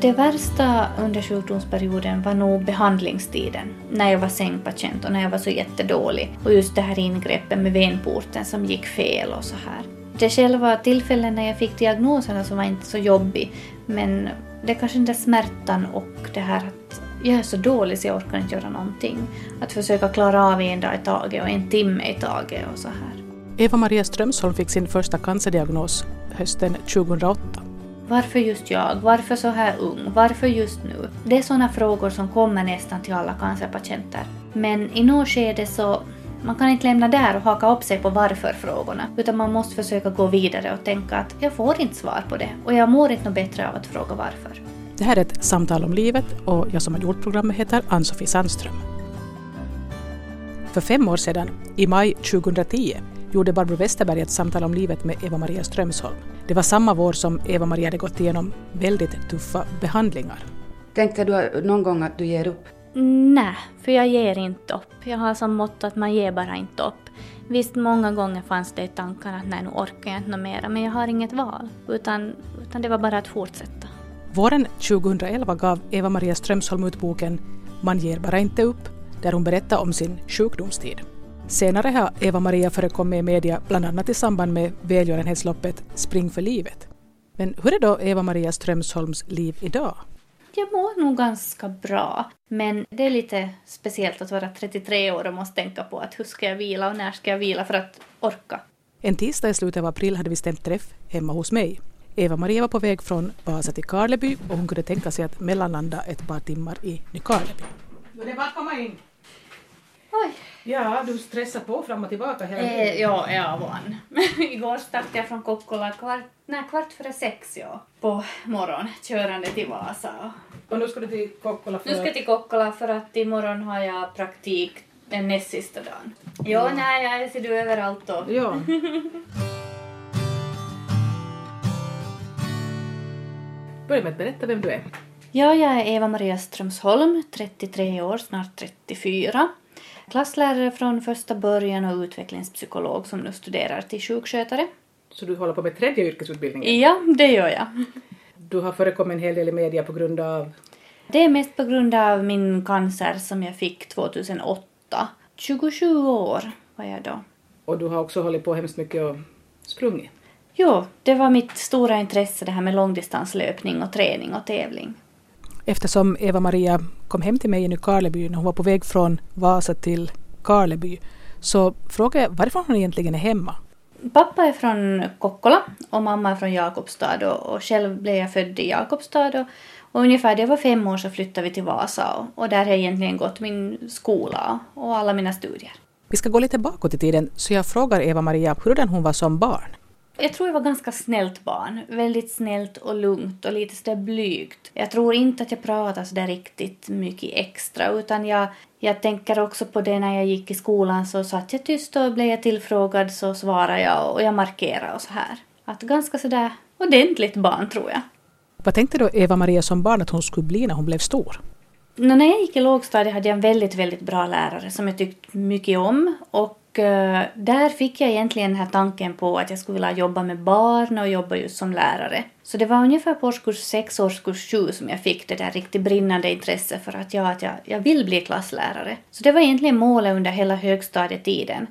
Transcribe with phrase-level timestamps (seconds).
[0.00, 5.38] Det värsta under sjukdomsperioden var nog behandlingstiden, när jag var sängpatient och när jag var
[5.38, 6.38] så jättedålig.
[6.44, 9.82] Och just det här ingreppet med venporten som gick fel och så här.
[10.18, 13.52] Det själva tillfället när jag fick diagnoserna som var inte så jobbig,
[13.86, 14.28] men
[14.64, 18.08] det är kanske den där smärtan och det här att jag är så dålig så
[18.08, 19.18] jag orkar inte göra någonting.
[19.60, 22.88] Att försöka klara av en dag i taget och en timme i taget och så
[22.88, 23.24] här.
[23.64, 27.67] Eva-Maria Strömsholm fick sin första cancerdiagnos hösten 2008.
[28.08, 28.96] Varför just jag?
[29.02, 29.98] Varför så här ung?
[30.14, 31.08] Varför just nu?
[31.24, 34.20] Det är sådana frågor som kommer nästan till alla cancerpatienter.
[34.52, 36.02] Men i något skede så
[36.42, 40.10] man kan inte lämna där och haka upp sig på varför-frågorna, utan man måste försöka
[40.10, 43.30] gå vidare och tänka att jag får inte svar på det och jag mår inte
[43.30, 44.62] bättre av att fråga varför.
[44.96, 48.26] Det här är ett samtal om livet och jag som har gjort programmet heter Ann-Sofie
[48.26, 48.74] Sandström.
[50.72, 52.96] För fem år sedan, i maj 2010,
[53.32, 56.16] gjorde Barbro Westerberg ett samtal om livet med Eva-Maria Strömsholm.
[56.46, 60.38] Det var samma vår som Eva-Maria hade gått igenom väldigt tuffa behandlingar.
[60.94, 62.64] Tänkte du någon gång att du ger upp?
[63.34, 65.06] Nej, för jag ger inte upp.
[65.06, 66.94] Jag har som motto att man ger bara inte upp.
[67.48, 70.82] Visst, många gånger fanns det i tankarna att nej, nu orkar jag inte mera, men
[70.82, 71.68] jag har inget val.
[71.88, 73.88] Utan, utan det var bara att fortsätta.
[74.32, 77.40] Våren 2011 gav Eva-Maria Strömsholm ut boken
[77.80, 78.88] Man ger bara inte upp,
[79.22, 81.00] där hon berättar om sin sjukdomstid.
[81.48, 86.88] Senare har Eva-Maria förekommit i media bland annat i samband med välgörenhetsloppet Spring för livet.
[87.36, 89.96] Men hur är då Eva-Maria Strömsholms liv idag?
[90.54, 95.34] Jag mår nog ganska bra, men det är lite speciellt att vara 33 år och
[95.34, 98.00] måste tänka på att hur ska jag vila och när ska jag vila för att
[98.20, 98.60] orka.
[99.00, 101.80] En tisdag i slutet av april hade vi stämt träff hemma hos mig.
[102.16, 106.00] Eva-Maria var på väg från Vasa till Karleby och hon kunde tänka sig att mellanlanda
[106.00, 107.62] ett par timmar i Nykarleby.
[108.12, 108.96] Det är bara att komma in.
[110.24, 110.32] Oj.
[110.62, 112.80] Ja, du stressar på fram och tillbaka hela tiden.
[112.80, 113.96] Eh, ja, jag är van.
[114.52, 119.68] Igår startade jag från Kokkola kvart, nej, kvart före sex ja, på morgonen, körande till
[119.68, 120.32] Vasa.
[120.68, 123.62] Och nu ska du till Kokkola för Nu ska jag till Kokkola för att imorgon
[123.62, 126.14] har jag praktik den näst sista dagen.
[126.44, 128.24] Ja, nej, jag ser du överallt då.
[128.28, 128.56] Ja.
[133.88, 134.82] Börja med att berätta vem du är.
[135.32, 139.48] Ja, jag är Eva-Maria Strömsholm, 33 år, snart 34.
[140.10, 144.66] Klasslärare från första början och utvecklingspsykolog som nu studerar till sjukskötare.
[145.10, 146.80] Så du håller på med tredje yrkesutbildningen.
[146.80, 147.66] Ja, det gör jag.
[148.36, 150.52] Du har förekommit en hel del i media på grund av...
[151.08, 155.08] Det är mest på grund av min cancer som jag fick 2008.
[155.36, 157.20] 27 år var jag då.
[157.64, 159.16] Och du har också hållit på hemskt mycket och
[159.62, 160.10] sprungit.
[160.54, 164.94] Jo, det var mitt stora intresse det här med långdistanslöpning och träning och tävling.
[165.70, 169.74] Eftersom Eva-Maria kom hem till mig i Nykarleby när hon var på väg från Vasa
[169.74, 170.10] till
[170.42, 170.98] Karleby
[171.40, 173.54] så frågade jag varifrån hon egentligen är hemma.
[174.12, 178.58] Pappa är från Kokkola och mamma är från Jakobstad och, och själv blev jag född
[178.58, 179.46] i Jakobstad och,
[179.92, 182.58] och ungefär när jag var fem år så flyttade vi till Vasa och, och där
[182.58, 185.72] har jag egentligen gått min skola och alla mina studier.
[186.08, 189.38] Vi ska gå lite bakåt i tiden så jag frågar Eva-Maria hurdan hon var som
[189.38, 189.70] barn.
[190.20, 191.80] Jag tror jag var ganska snällt barn.
[191.88, 194.70] Väldigt snällt och lugnt och lite sådär blygt.
[194.74, 199.64] Jag tror inte att jag pratade sådär riktigt mycket extra utan jag, jag tänker också
[199.64, 203.12] på det när jag gick i skolan så satt jag tyst och blev jag tillfrågad
[203.12, 205.36] så svarade jag och jag markerade och så här.
[205.64, 208.00] Att ganska sådär ordentligt barn tror jag.
[208.56, 211.40] Vad tänkte då Eva-Maria som barn att hon skulle bli när hon blev stor?
[211.96, 215.38] När jag gick i lågstadiet hade jag en väldigt, väldigt bra lärare som jag tyckte
[215.38, 219.74] mycket om och Eh, där fick jag egentligen den här tanken på att jag skulle
[219.74, 222.24] vilja jobba med barn och jobba just som lärare.
[222.42, 225.82] Så det var ungefär på årskurs 6, årskurs 7 som jag fick det där riktigt
[225.82, 228.96] brinnande intresset för att, jag, att jag, jag vill bli klasslärare.
[229.10, 231.66] Så det var egentligen målet under hela högstadietiden.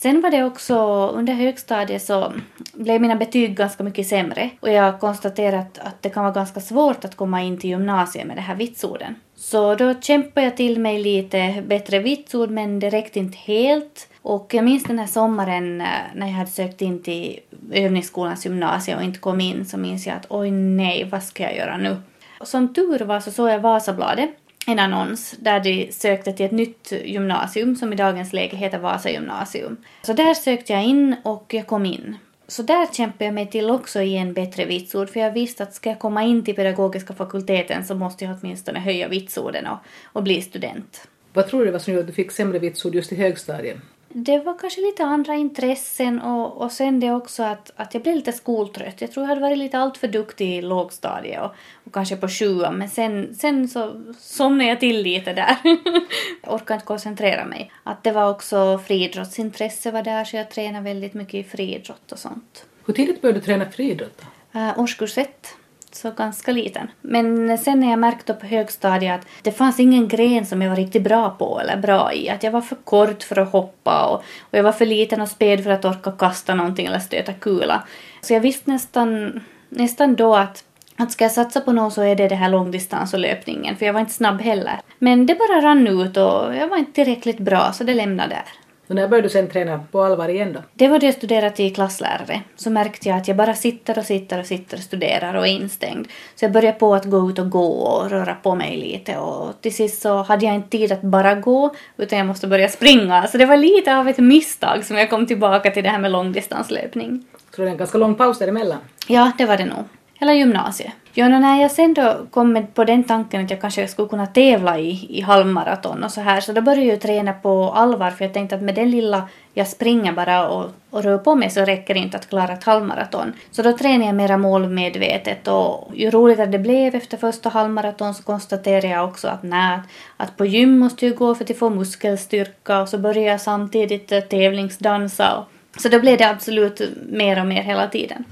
[0.00, 0.76] Sen var det också
[1.08, 2.32] under högstadiet så
[2.72, 6.60] blev mina betyg ganska mycket sämre och jag konstaterade att, att det kan vara ganska
[6.60, 9.14] svårt att komma in till gymnasiet med de här vitsorden.
[9.36, 14.08] Så då kämpade jag till mig lite bättre vitsord men det räckte inte helt.
[14.28, 17.40] Och jag minns den här sommaren eh, när jag hade sökt in till
[17.72, 21.56] övningsskolans gymnasium och inte kom in så minns jag att oj nej, vad ska jag
[21.56, 21.96] göra nu?
[22.40, 24.30] Och som tur var så såg jag Vasabladet
[24.66, 29.10] en annons där de sökte till ett nytt gymnasium som i dagens läge heter Vasa
[29.10, 29.76] gymnasium.
[30.02, 32.16] Så där sökte jag in och jag kom in.
[32.48, 35.74] Så där kämpade jag mig till också i en bättre vitsord för jag visste att
[35.74, 40.22] ska jag komma in till pedagogiska fakulteten så måste jag åtminstone höja vitsorden och, och
[40.22, 41.08] bli student.
[41.32, 43.78] Vad tror du var som gjorde att du fick sämre vitsord just i högstadiet?
[44.12, 48.16] Det var kanske lite andra intressen och, och sen det också att, att jag blev
[48.16, 49.00] lite skoltrött.
[49.00, 52.78] Jag tror jag hade varit lite alltför duktig i lågstadiet och, och kanske på sjuan
[52.78, 55.56] men sen, sen så somnade jag till lite där.
[56.42, 57.72] jag orkade inte koncentrera mig.
[57.84, 62.18] Att det var också friidrottsintresse var där så jag tränade väldigt mycket i friidrott och
[62.18, 62.64] sånt.
[62.86, 64.22] Hur tidigt började du träna friidrott?
[64.54, 65.57] Uh, årskurs ett
[65.98, 66.88] så ganska liten.
[67.00, 70.76] Men sen när jag märkte på högstadiet att det fanns ingen gren som jag var
[70.76, 72.28] riktigt bra på eller bra i.
[72.30, 75.28] Att jag var för kort för att hoppa och, och jag var för liten och
[75.28, 77.82] späd för att orka kasta någonting eller stöta kula.
[78.20, 80.64] Så jag visste nästan, nästan då att
[81.00, 83.86] att ska jag satsa på något så är det det här långdistans och löpningen, för
[83.86, 84.80] jag var inte snabb heller.
[84.98, 88.44] Men det bara rann ut och jag var inte tillräckligt bra, så det lämnade där.
[88.88, 90.60] Och när började du sen träna på allvar igen då?
[90.74, 92.42] Det var då jag studerade till klasslärare.
[92.56, 95.50] Så märkte jag att jag bara sitter och sitter och sitter och studerar och är
[95.50, 96.08] instängd.
[96.34, 99.60] Så jag började på att gå ut och gå och röra på mig lite och
[99.60, 103.26] till sist så hade jag inte tid att bara gå utan jag måste börja springa.
[103.26, 106.10] Så det var lite av ett misstag som jag kom tillbaka till det här med
[106.10, 107.24] långdistanslöpning.
[107.56, 108.78] Så det är en ganska lång paus däremellan?
[109.08, 109.84] Ja, det var det nog.
[110.18, 110.92] Eller gymnasiet.
[111.14, 114.78] Ja, när jag sen då kom på den tanken att jag kanske skulle kunna tävla
[114.78, 118.34] i, i halvmaraton och så här, så då började jag träna på allvar för jag
[118.34, 121.94] tänkte att med den lilla jag springer bara och, och rör på mig så räcker
[121.94, 123.32] det inte att klara ett halvmaraton.
[123.50, 128.22] Så då tränade jag mera målmedvetet och ju roligare det blev efter första halvmaraton så
[128.22, 129.80] konstaterade jag också att nej,
[130.16, 134.08] att på gym måste jag gå för att få muskelstyrka och så började jag samtidigt
[134.08, 134.28] tävlingsdansa.
[134.28, 135.44] tävlingsdansa.
[135.78, 138.24] Så då blev det absolut mer och mer hela tiden.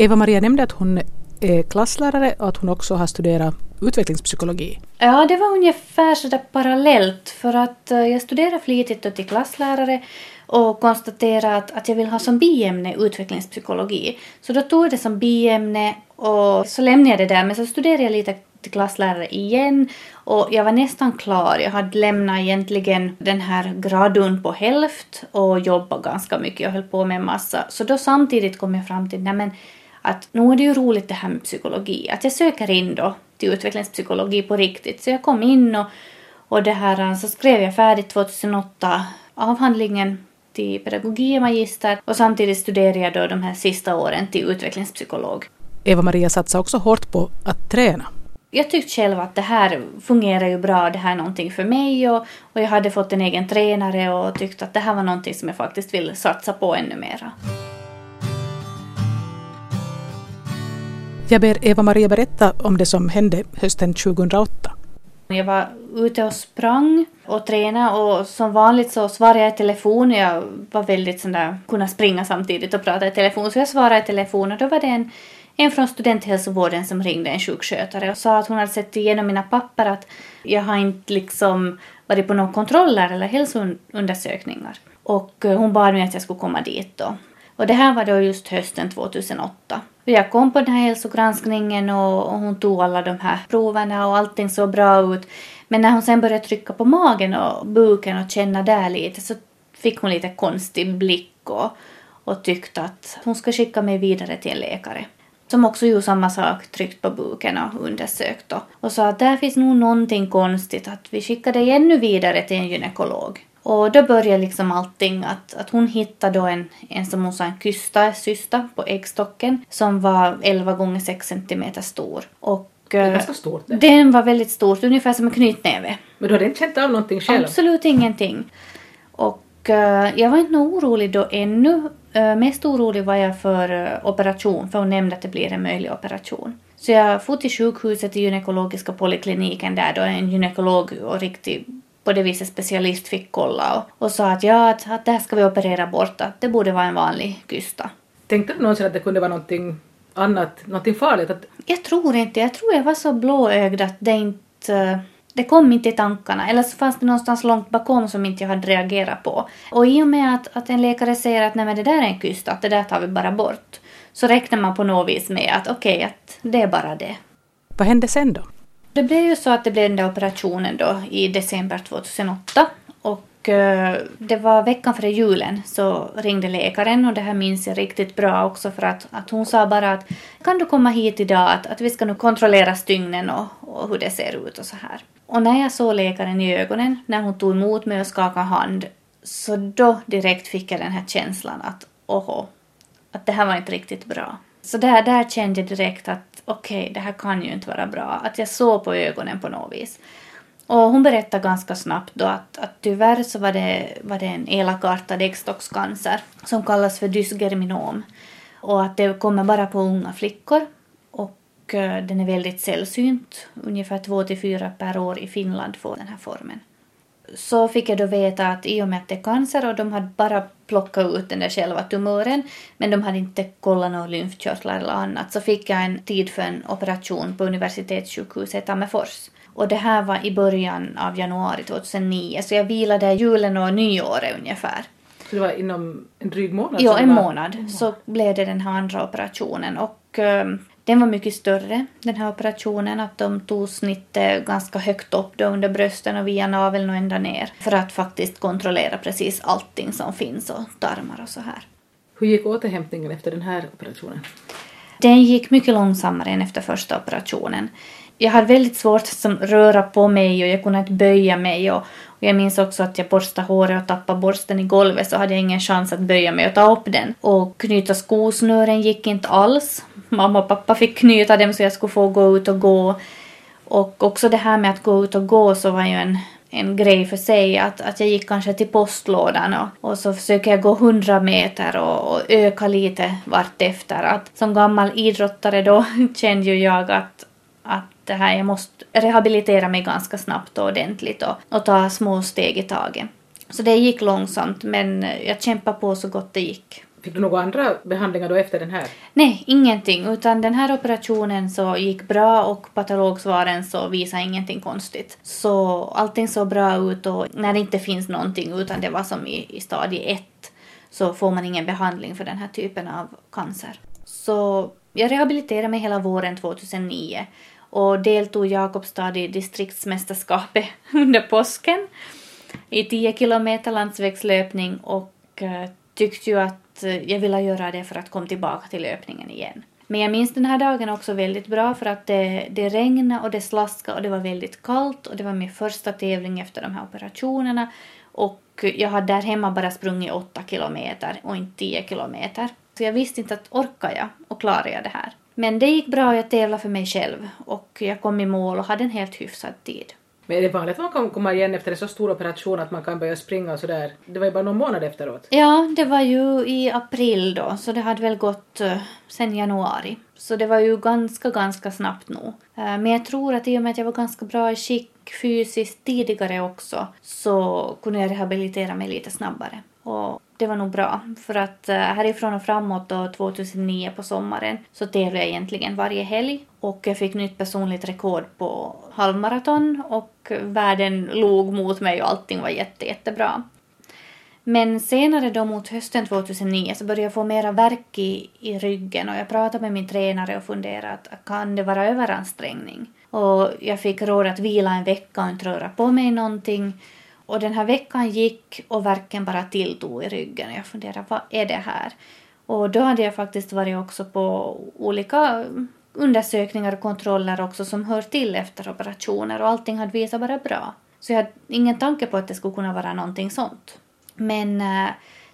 [0.00, 1.00] Eva-Maria nämnde att hon
[1.40, 4.78] är klasslärare och att hon också har studerat utvecklingspsykologi.
[4.98, 10.02] Ja, det var ungefär sådär parallellt för att eh, jag studerade flitigt till klasslärare
[10.46, 14.18] och konstaterade att, att jag vill ha som biämne utvecklingspsykologi.
[14.40, 17.66] Så då tog jag det som biämne och så lämnade jag det där men så
[17.66, 21.58] studerade jag lite till klasslärare igen och jag var nästan klar.
[21.58, 26.60] Jag hade lämnat egentligen den här gradun på hälft och jobbat ganska mycket.
[26.60, 27.64] Jag höll på med en massa.
[27.68, 29.50] Så då samtidigt kom jag fram till, nej men
[30.08, 33.14] att nu är det ju roligt det här med psykologi, att jag söker in då
[33.36, 35.02] till utvecklingspsykologi på riktigt.
[35.02, 35.86] Så jag kom in och,
[36.48, 39.02] och det här, så skrev jag färdigt 2008
[39.34, 40.18] avhandlingen
[40.52, 45.46] till pedagogikmagister och samtidigt studerade jag då de här sista åren till utvecklingspsykolog.
[45.84, 48.06] Eva-Maria satsade också hårt på att träna.
[48.50, 52.10] Jag tyckte själv att det här fungerar ju bra, det här är någonting för mig
[52.10, 55.34] och, och jag hade fått en egen tränare och tyckte att det här var någonting
[55.34, 57.32] som jag faktiskt vill satsa på ännu mera.
[61.30, 64.70] Jag ber Eva-Maria berätta om det som hände hösten 2008.
[65.28, 70.10] Jag var ute och sprang och tränade och som vanligt så svarade jag i telefon.
[70.10, 73.98] Jag var väldigt sån där, kunna springa samtidigt och prata i telefon så jag svarade
[73.98, 75.10] i telefon och då var det en,
[75.56, 79.42] en från studenthälsovården som ringde en sjukskötare och sa att hon hade sett igenom mina
[79.42, 80.06] papper att
[80.42, 84.78] jag har inte liksom varit på några kontroller eller hälsoundersökningar.
[85.02, 87.16] Och eh, hon bad mig att jag skulle komma dit då.
[87.58, 89.80] Och det här var då just hösten 2008.
[90.04, 94.06] Och jag kom på den här hälsogranskningen och, och hon tog alla de här proverna
[94.06, 95.28] och allting såg bra ut.
[95.68, 99.34] Men när hon sen började trycka på magen och buken och känna där lite så
[99.72, 101.70] fick hon lite konstig blick och,
[102.24, 105.04] och tyckte att hon ska skicka mig vidare till en läkare.
[105.48, 109.36] Som också gjorde samma sak, tryckt på buken och undersökt och, Och sa att där
[109.36, 113.47] finns nog någonting konstigt, att vi skickar dig ännu vidare till en gynekolog.
[113.68, 117.44] Och då började liksom allting att, att hon hittade då en, en som hon sa
[117.44, 122.24] en kysta, cysta på äggstocken som var 11 gånger 6 cm stor.
[122.40, 123.64] Och det är ganska stort.
[123.66, 123.76] Det.
[123.76, 125.98] Den var väldigt stor, ungefär som en knytnäve.
[126.18, 127.44] Men du hade inte känt av någonting själv?
[127.44, 128.44] Absolut ingenting.
[129.12, 131.90] Och uh, jag var inte orolig då ännu.
[132.16, 135.92] Uh, mest orolig var jag för operation, för hon nämnde att det blir en möjlig
[135.92, 136.60] operation.
[136.76, 141.64] Så jag for till sjukhuset, till gynekologiska polikliniken där då en gynekolog och riktig
[142.08, 145.18] på det viset specialist fick kolla och, och sa att ja, att, att det här
[145.18, 147.90] ska vi operera bort, att det borde vara en vanlig kysta.
[148.26, 149.76] Tänkte du någonsin att det kunde vara någonting
[150.14, 151.30] annat, någonting farligt?
[151.30, 151.44] Att...
[151.66, 155.00] Jag tror inte, jag tror jag var så blåögd att det inte
[155.32, 158.48] det kom inte i tankarna, eller så fanns det någonstans långt bakom som inte jag
[158.48, 159.48] hade reagerat på.
[159.70, 162.06] Och i och med att, att en läkare säger att nej men det där är
[162.06, 163.80] en kysta, att det där tar vi bara bort,
[164.12, 167.16] så räknar man på något vis med att okej, okay, att det är bara det.
[167.76, 168.42] Vad hände sen då?
[168.92, 172.66] Det blev ju så att det blev den där operationen då i december 2008
[173.02, 177.78] och eh, det var veckan före julen så ringde läkaren och det här minns jag
[177.78, 180.08] riktigt bra också för att, att hon sa bara att
[180.44, 183.98] kan du komma hit idag att, att vi ska nu kontrollera stygnen och, och hur
[183.98, 185.00] det ser ut och så här.
[185.26, 188.86] Och när jag såg läkaren i ögonen när hon tog emot mig och skakade hand
[189.22, 192.46] så då direkt fick jag den här känslan att oho,
[193.12, 194.36] att det här var inte riktigt bra.
[194.68, 197.86] Så där, där kände jag direkt att okej, okay, det här kan ju inte vara
[197.86, 198.20] bra.
[198.24, 199.98] Att jag såg på ögonen på något vis.
[200.66, 204.48] Och hon berättade ganska snabbt då att, att tyvärr så var det, var det en
[204.48, 208.02] elakartad äggstockscancer som kallas för dysgerminom.
[208.54, 210.66] Och att det kommer bara på unga flickor.
[211.10, 213.48] Och eh, den är väldigt sällsynt.
[213.54, 216.60] Ungefär två till fyra per år i Finland får den här formen
[217.34, 219.92] så fick jag då veta att i och med att det är cancer och de
[219.92, 222.42] hade bara plockat ut den där själva tumören
[222.76, 226.42] men de hade inte kollat några lymfkörtlar eller annat så fick jag en tid för
[226.42, 229.30] en operation på universitetssjukhuset i Tammerfors.
[229.54, 234.38] Och det här var i början av januari 2009 så jag vilade julen och nyåret
[234.38, 234.84] ungefär.
[235.30, 236.80] Så det var inom en dryg månad?
[236.80, 240.46] Ja, en månad så blev det den här andra operationen och eh,
[240.88, 245.44] den var mycket större den här operationen att de tog snittet ganska högt upp då
[245.44, 250.12] under brösten och via naveln och ända ner för att faktiskt kontrollera precis allting som
[250.12, 251.66] finns och tarmar och så här.
[252.18, 254.20] Hur gick återhämtningen efter den här operationen?
[255.00, 257.68] Den gick mycket långsammare än efter första operationen.
[258.18, 261.70] Jag hade väldigt svårt att röra på mig och jag kunde inte böja mig.
[261.70, 265.16] Och, och jag minns också att jag borstade håret och tappade borsten i golvet så
[265.16, 267.14] hade jag ingen chans att böja mig och ta upp den.
[267.20, 269.84] Och knyta skosnören gick inte alls.
[270.08, 272.94] Mamma och pappa fick knyta dem så jag skulle få gå ut och gå.
[273.64, 276.18] Och också det här med att gå ut och gå så var ju en,
[276.50, 277.58] en grej för sig.
[277.58, 281.76] Att, att jag gick kanske till postlådan och, och så försöker jag gå 100 meter
[281.76, 284.02] och, och öka lite vartefter.
[284.02, 285.84] Att som gammal idrottare då
[286.16, 287.24] kände ju jag att,
[287.62, 292.22] att det här, jag måste rehabilitera mig ganska snabbt och ordentligt och, och ta små
[292.22, 293.06] steg i taget.
[293.50, 296.84] Så det gick långsamt men jag kämpade på så gott det gick.
[297.02, 298.86] Fick du några andra behandlingar då efter den här?
[299.14, 300.06] Nej, ingenting.
[300.06, 305.18] Utan den här operationen så gick bra och patologsvaren så visade ingenting konstigt.
[305.22, 309.26] Så allting såg bra ut och när det inte finns någonting utan det var som
[309.26, 310.22] i, i stadie 1
[310.90, 313.80] så får man ingen behandling för den här typen av cancer.
[314.04, 317.26] Så jag rehabiliterade mig hela våren 2009
[317.70, 321.88] och deltog i Jakobstad i distriktsmästerskapet under påsken
[322.70, 327.98] i 10 kilometer landsvägslöpning och eh, tyckte ju att eh, jag ville göra det för
[327.98, 329.62] att komma tillbaka till löpningen igen.
[329.86, 333.30] Men jag minns den här dagen också väldigt bra för att det, det regnade och
[333.30, 336.74] det slaskade och det var väldigt kallt och det var min första tävling efter de
[336.74, 337.72] här operationerna
[338.02, 342.48] och jag hade där hemma bara sprungit 8 kilometer och inte 10 kilometer.
[342.78, 345.12] Så jag visste inte att orkar jag och klarar jag det här.
[345.40, 348.58] Men det gick bra och jag tävlade för mig själv och jag kom i mål
[348.58, 349.92] och hade en helt hyfsad tid.
[350.26, 352.70] Men är det vanligt att man kan komma igen efter en så stor operation att
[352.70, 353.92] man kan börja springa och sådär?
[354.06, 355.26] Det var ju bara någon månad efteråt.
[355.30, 358.76] Ja, det var ju i april då, så det hade väl gått uh,
[359.08, 359.96] sen januari.
[360.16, 362.34] Så det var ju ganska, ganska snabbt nog.
[362.54, 365.10] Eh, men jag tror att i och med att jag var ganska bra i skick
[365.22, 369.62] fysiskt tidigare också så kunde jag rehabilitera mig lite snabbare.
[369.82, 374.58] Och det var nog bra, för att eh, härifrån och framåt då 2009 på sommaren
[374.72, 380.32] så tävlade jag egentligen varje helg och jag fick nytt personligt rekord på halvmaraton och
[380.40, 383.42] världen log mot mig och allting var jätte, jättebra.
[384.44, 389.08] Men senare då mot hösten 2009 så började jag få mera värk i, i ryggen
[389.08, 392.86] och jag pratade med min tränare och funderade att kan det vara överansträngning?
[393.10, 396.72] Och jag fick råd att vila en vecka och inte röra på mig någonting.
[397.28, 401.46] Och den här veckan gick och värken bara tilltog i ryggen jag funderade vad är
[401.46, 401.92] det här?
[402.46, 405.44] Och då hade jag faktiskt varit också på olika
[405.92, 410.74] undersökningar och kontroller också som hör till efter operationer och allting hade visat bara bra.
[411.00, 413.78] Så jag hade ingen tanke på att det skulle kunna vara någonting sånt.
[414.14, 414.90] Men äh,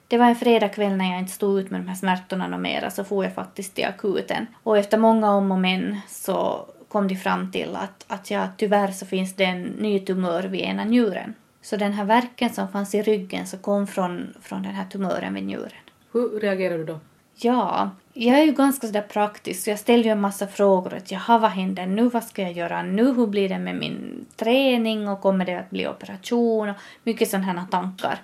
[0.09, 2.91] det var en fredagkväll när jag inte stod ut med de här smärtorna och mera
[2.91, 4.47] så får jag faktiskt till akuten.
[4.63, 8.91] Och efter många om och men så kom de fram till att, att ja, tyvärr
[8.91, 11.35] så finns det en ny tumör vid ena njuren.
[11.65, 15.35] Så den här verken som fanns i ryggen så kom från, från den här tumören
[15.35, 15.85] vid njuren.
[16.13, 17.01] Hur reagerar du då?
[17.35, 20.95] Ja, jag är ju ganska sådär praktisk så jag ställer ju en massa frågor.
[20.95, 22.09] Att jaha, vad händer nu?
[22.09, 23.13] Vad ska jag göra nu?
[23.13, 25.09] Hur blir det med min träning?
[25.09, 26.69] Och kommer det att bli operation?
[26.69, 28.19] Och mycket sådana här tankar.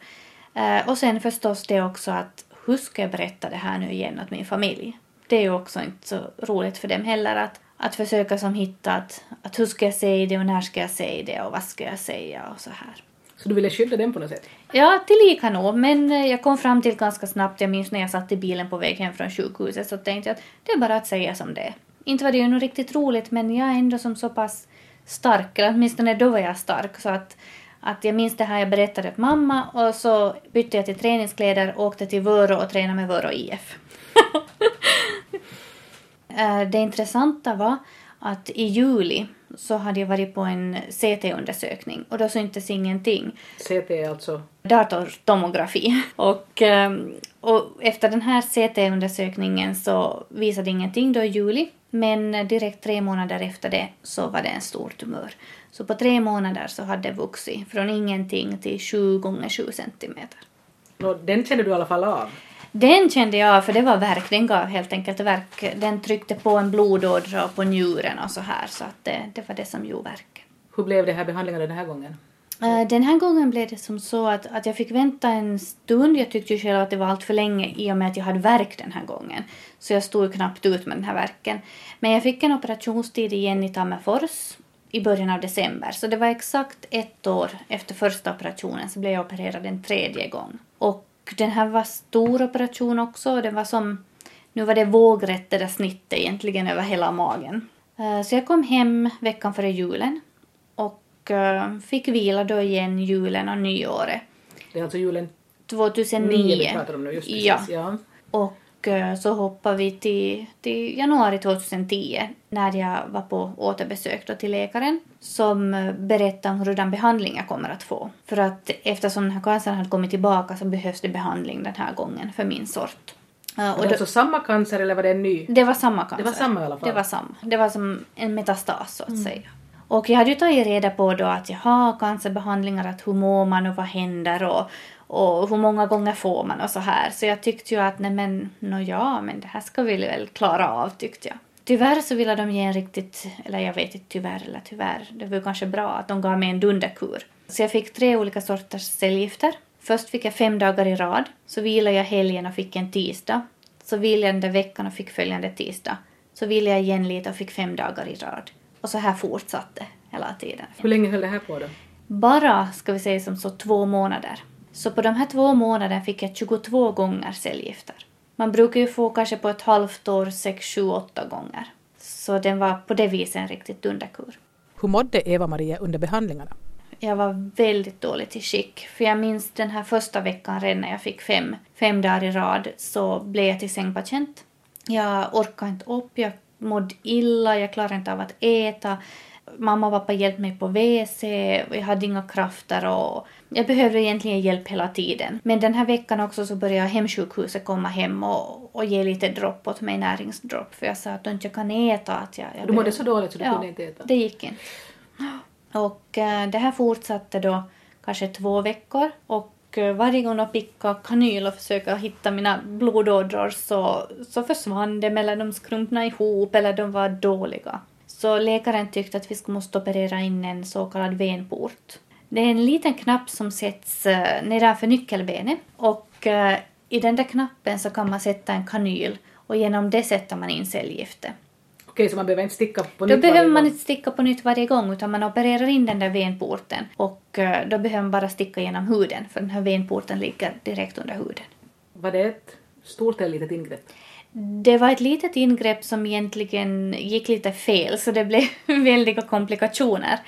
[0.55, 4.21] Eh, och sen förstås det också att hur ska jag berätta det här nu igen
[4.25, 4.99] åt min familj?
[5.27, 8.93] Det är ju också inte så roligt för dem heller att, att försöka som hitta
[8.93, 11.63] att, att hur ska jag säga det och när ska jag säga det och vad
[11.63, 13.03] ska jag säga och så här.
[13.43, 14.49] Så du ville skydda den på något sätt?
[14.73, 18.11] Ja, tillika nog, men eh, jag kom fram till ganska snabbt, jag minns när jag
[18.11, 20.97] satt i bilen på väg hem från sjukhuset så tänkte jag att det är bara
[20.97, 21.75] att säga som det är.
[22.05, 24.69] Inte var det ju något riktigt roligt men jag är ändå som så pass
[25.05, 27.37] stark, eller åtminstone då var jag stark så att
[27.81, 31.75] att jag minns det här jag berättade för mamma och så bytte jag till träningskläder
[31.77, 33.79] och åkte till Vörå och tränade med Vörå IF.
[36.37, 37.77] Eh, det intressanta var
[38.19, 39.27] att i juli
[39.57, 43.33] så hade jag varit på en CT-undersökning och då syntes ingenting.
[43.59, 44.43] CT är alltså...
[44.63, 46.03] Datortomografi.
[46.17, 51.71] Och, ehm, och efter den här CT-undersökningen så visade ingenting då i juli.
[51.91, 55.33] Men direkt tre månader efter det så var det en stor tumör.
[55.71, 60.39] Så på tre månader så hade det vuxit från ingenting till 7 gånger 7 centimeter.
[61.23, 62.29] Den kände du i alla fall av?
[62.73, 65.75] Den kände jag, för det var verk, den gav helt enkelt verk.
[65.77, 69.55] Den tryckte på en blodådra på njuren och så här, så att det, det var
[69.55, 70.45] det som gjorde verk.
[70.77, 72.17] Hur blev det här behandlingen den här gången?
[72.63, 76.17] Eh, Den här gången blev det som så att, att jag fick vänta en stund.
[76.17, 78.25] Jag tyckte ju själv att det var allt för länge i och med att jag
[78.25, 79.45] hade värk den här gången.
[79.79, 81.59] Så jag stod knappt ut med den här värken.
[82.01, 84.57] Men jag fick en operationstid igen i Tammerfors
[84.91, 85.91] i början av december.
[85.91, 90.29] Så det var exakt ett år efter första operationen så blev jag opererad en tredje
[90.29, 90.59] gång.
[90.79, 91.07] Och
[91.37, 93.41] den här var stor operation också.
[93.43, 94.05] Den var som,
[94.53, 97.69] nu var det vågrätt det där snittet egentligen över hela magen.
[97.99, 100.21] Eh, Så jag kom hem veckan före julen
[100.75, 104.21] och eh, fick vila då igen julen och nyåret.
[104.73, 105.29] Det är alltså julen
[105.67, 106.37] 2009.
[106.37, 107.45] 9 vi pratar om nu, just precis.
[107.47, 107.61] Ja.
[107.69, 107.97] ja.
[108.31, 108.53] Och
[109.23, 115.01] så hoppade vi till, till januari 2010 när jag var på återbesök då till läkaren
[115.21, 118.11] som eh, berättade om hurdan behandling jag kommer att få.
[118.27, 121.93] För att eftersom den här cancern hade kommit tillbaka så behövs det behandling den här
[121.95, 123.15] gången för min sort.
[123.59, 125.47] Eh, Var och det då, alltså samma cancer eller var det en ny?
[125.49, 126.17] det var samma cancer.
[126.17, 126.89] Det var samma i alla fall.
[126.89, 127.35] Det var samma.
[127.43, 129.49] Det var som en metastas så att säga.
[129.89, 133.45] Och jag hade ju tagit reda på då att jag har cancerbehandlingar, att hur mår
[133.45, 134.71] man och vad händer och,
[135.11, 137.11] och hur många gånger får man och så här.
[137.11, 140.27] Så jag tyckte ju att nej men, nå ja, men det här ska vi väl
[140.27, 141.39] klara av tyckte jag.
[141.65, 145.27] Tyvärr så ville de ge en riktigt, eller jag vet inte tyvärr eller tyvärr, det
[145.27, 147.27] var ju kanske bra att de gav mig en dunderkur.
[147.49, 149.53] Så jag fick tre olika sorters cellgifter.
[149.81, 153.47] Först fick jag fem dagar i rad, så vilade jag helgen och fick en tisdag.
[153.85, 155.97] Så vilade jag den där veckan och fick följande tisdag.
[156.35, 158.51] Så vilade jag igen lite och fick fem dagar i rad.
[158.81, 160.67] Och så här fortsatte hela tiden.
[160.77, 161.67] Hur länge höll det här på då?
[162.07, 164.41] Bara, ska vi säga som så, två månader.
[164.73, 167.97] Så på de här två månaderna fick jag 22 gånger cellgifter.
[168.37, 171.67] Man brukar ju få kanske på ett halvt år 6, 7, 8 gånger.
[171.99, 174.39] Så den var på det viset en riktigt dunderkur.
[174.81, 176.57] Hur mådde Eva-Maria under behandlingarna?
[176.99, 178.89] Jag var väldigt dåligt i skick.
[178.97, 182.31] För jag minns den här första veckan redan när jag fick fem, fem dagar i
[182.31, 184.45] rad så blev jag till sängpatient.
[184.87, 188.99] Jag orkade inte upp, jag mådde illa, jag klarade inte av att äta.
[189.59, 191.23] Mamma och pappa hjälpte mig på WC,
[191.71, 195.41] jag hade inga krafter och jag behövde egentligen hjälp hela tiden.
[195.43, 199.69] Men den här veckan också så började hemsjukhuset komma hem och, och ge lite dropp
[199.69, 200.75] åt mig, näringsdropp.
[200.75, 202.15] För jag sa att jag inte kan äta.
[202.15, 204.05] Att jag, jag Du mådde så dåligt så du ja, kunde inte äta?
[204.05, 204.57] det gick inte.
[205.73, 207.63] Och eh, det här fortsatte då
[208.05, 213.51] kanske två veckor och eh, varje gång jag pickade kanyl och försökte hitta mina blodådror
[213.51, 217.81] så, så försvann de eller de skrumpnade ihop eller de var dåliga.
[218.21, 221.99] Så läkaren tyckte att vi måste operera in en så kallad venport.
[222.29, 227.25] Det är en liten knapp som sätts eh, nedanför nyckelbenet och eh, i den där
[227.25, 231.33] knappen så kan man sätta en kanyl och genom det sätter man in cellgiftet.
[231.87, 234.23] Okej, så man behöver inte sticka på Då nytt behöver varje man inte sticka på
[234.23, 238.11] nytt varje gång utan man opererar in den där venporten och eh, då behöver man
[238.11, 241.45] bara sticka genom huden för den här venporten ligger direkt under huden.
[241.93, 243.93] Var det ett stort eller litet ingrepp?
[244.33, 250.19] Det var ett litet ingrepp som egentligen gick lite fel så det blev väldiga komplikationer.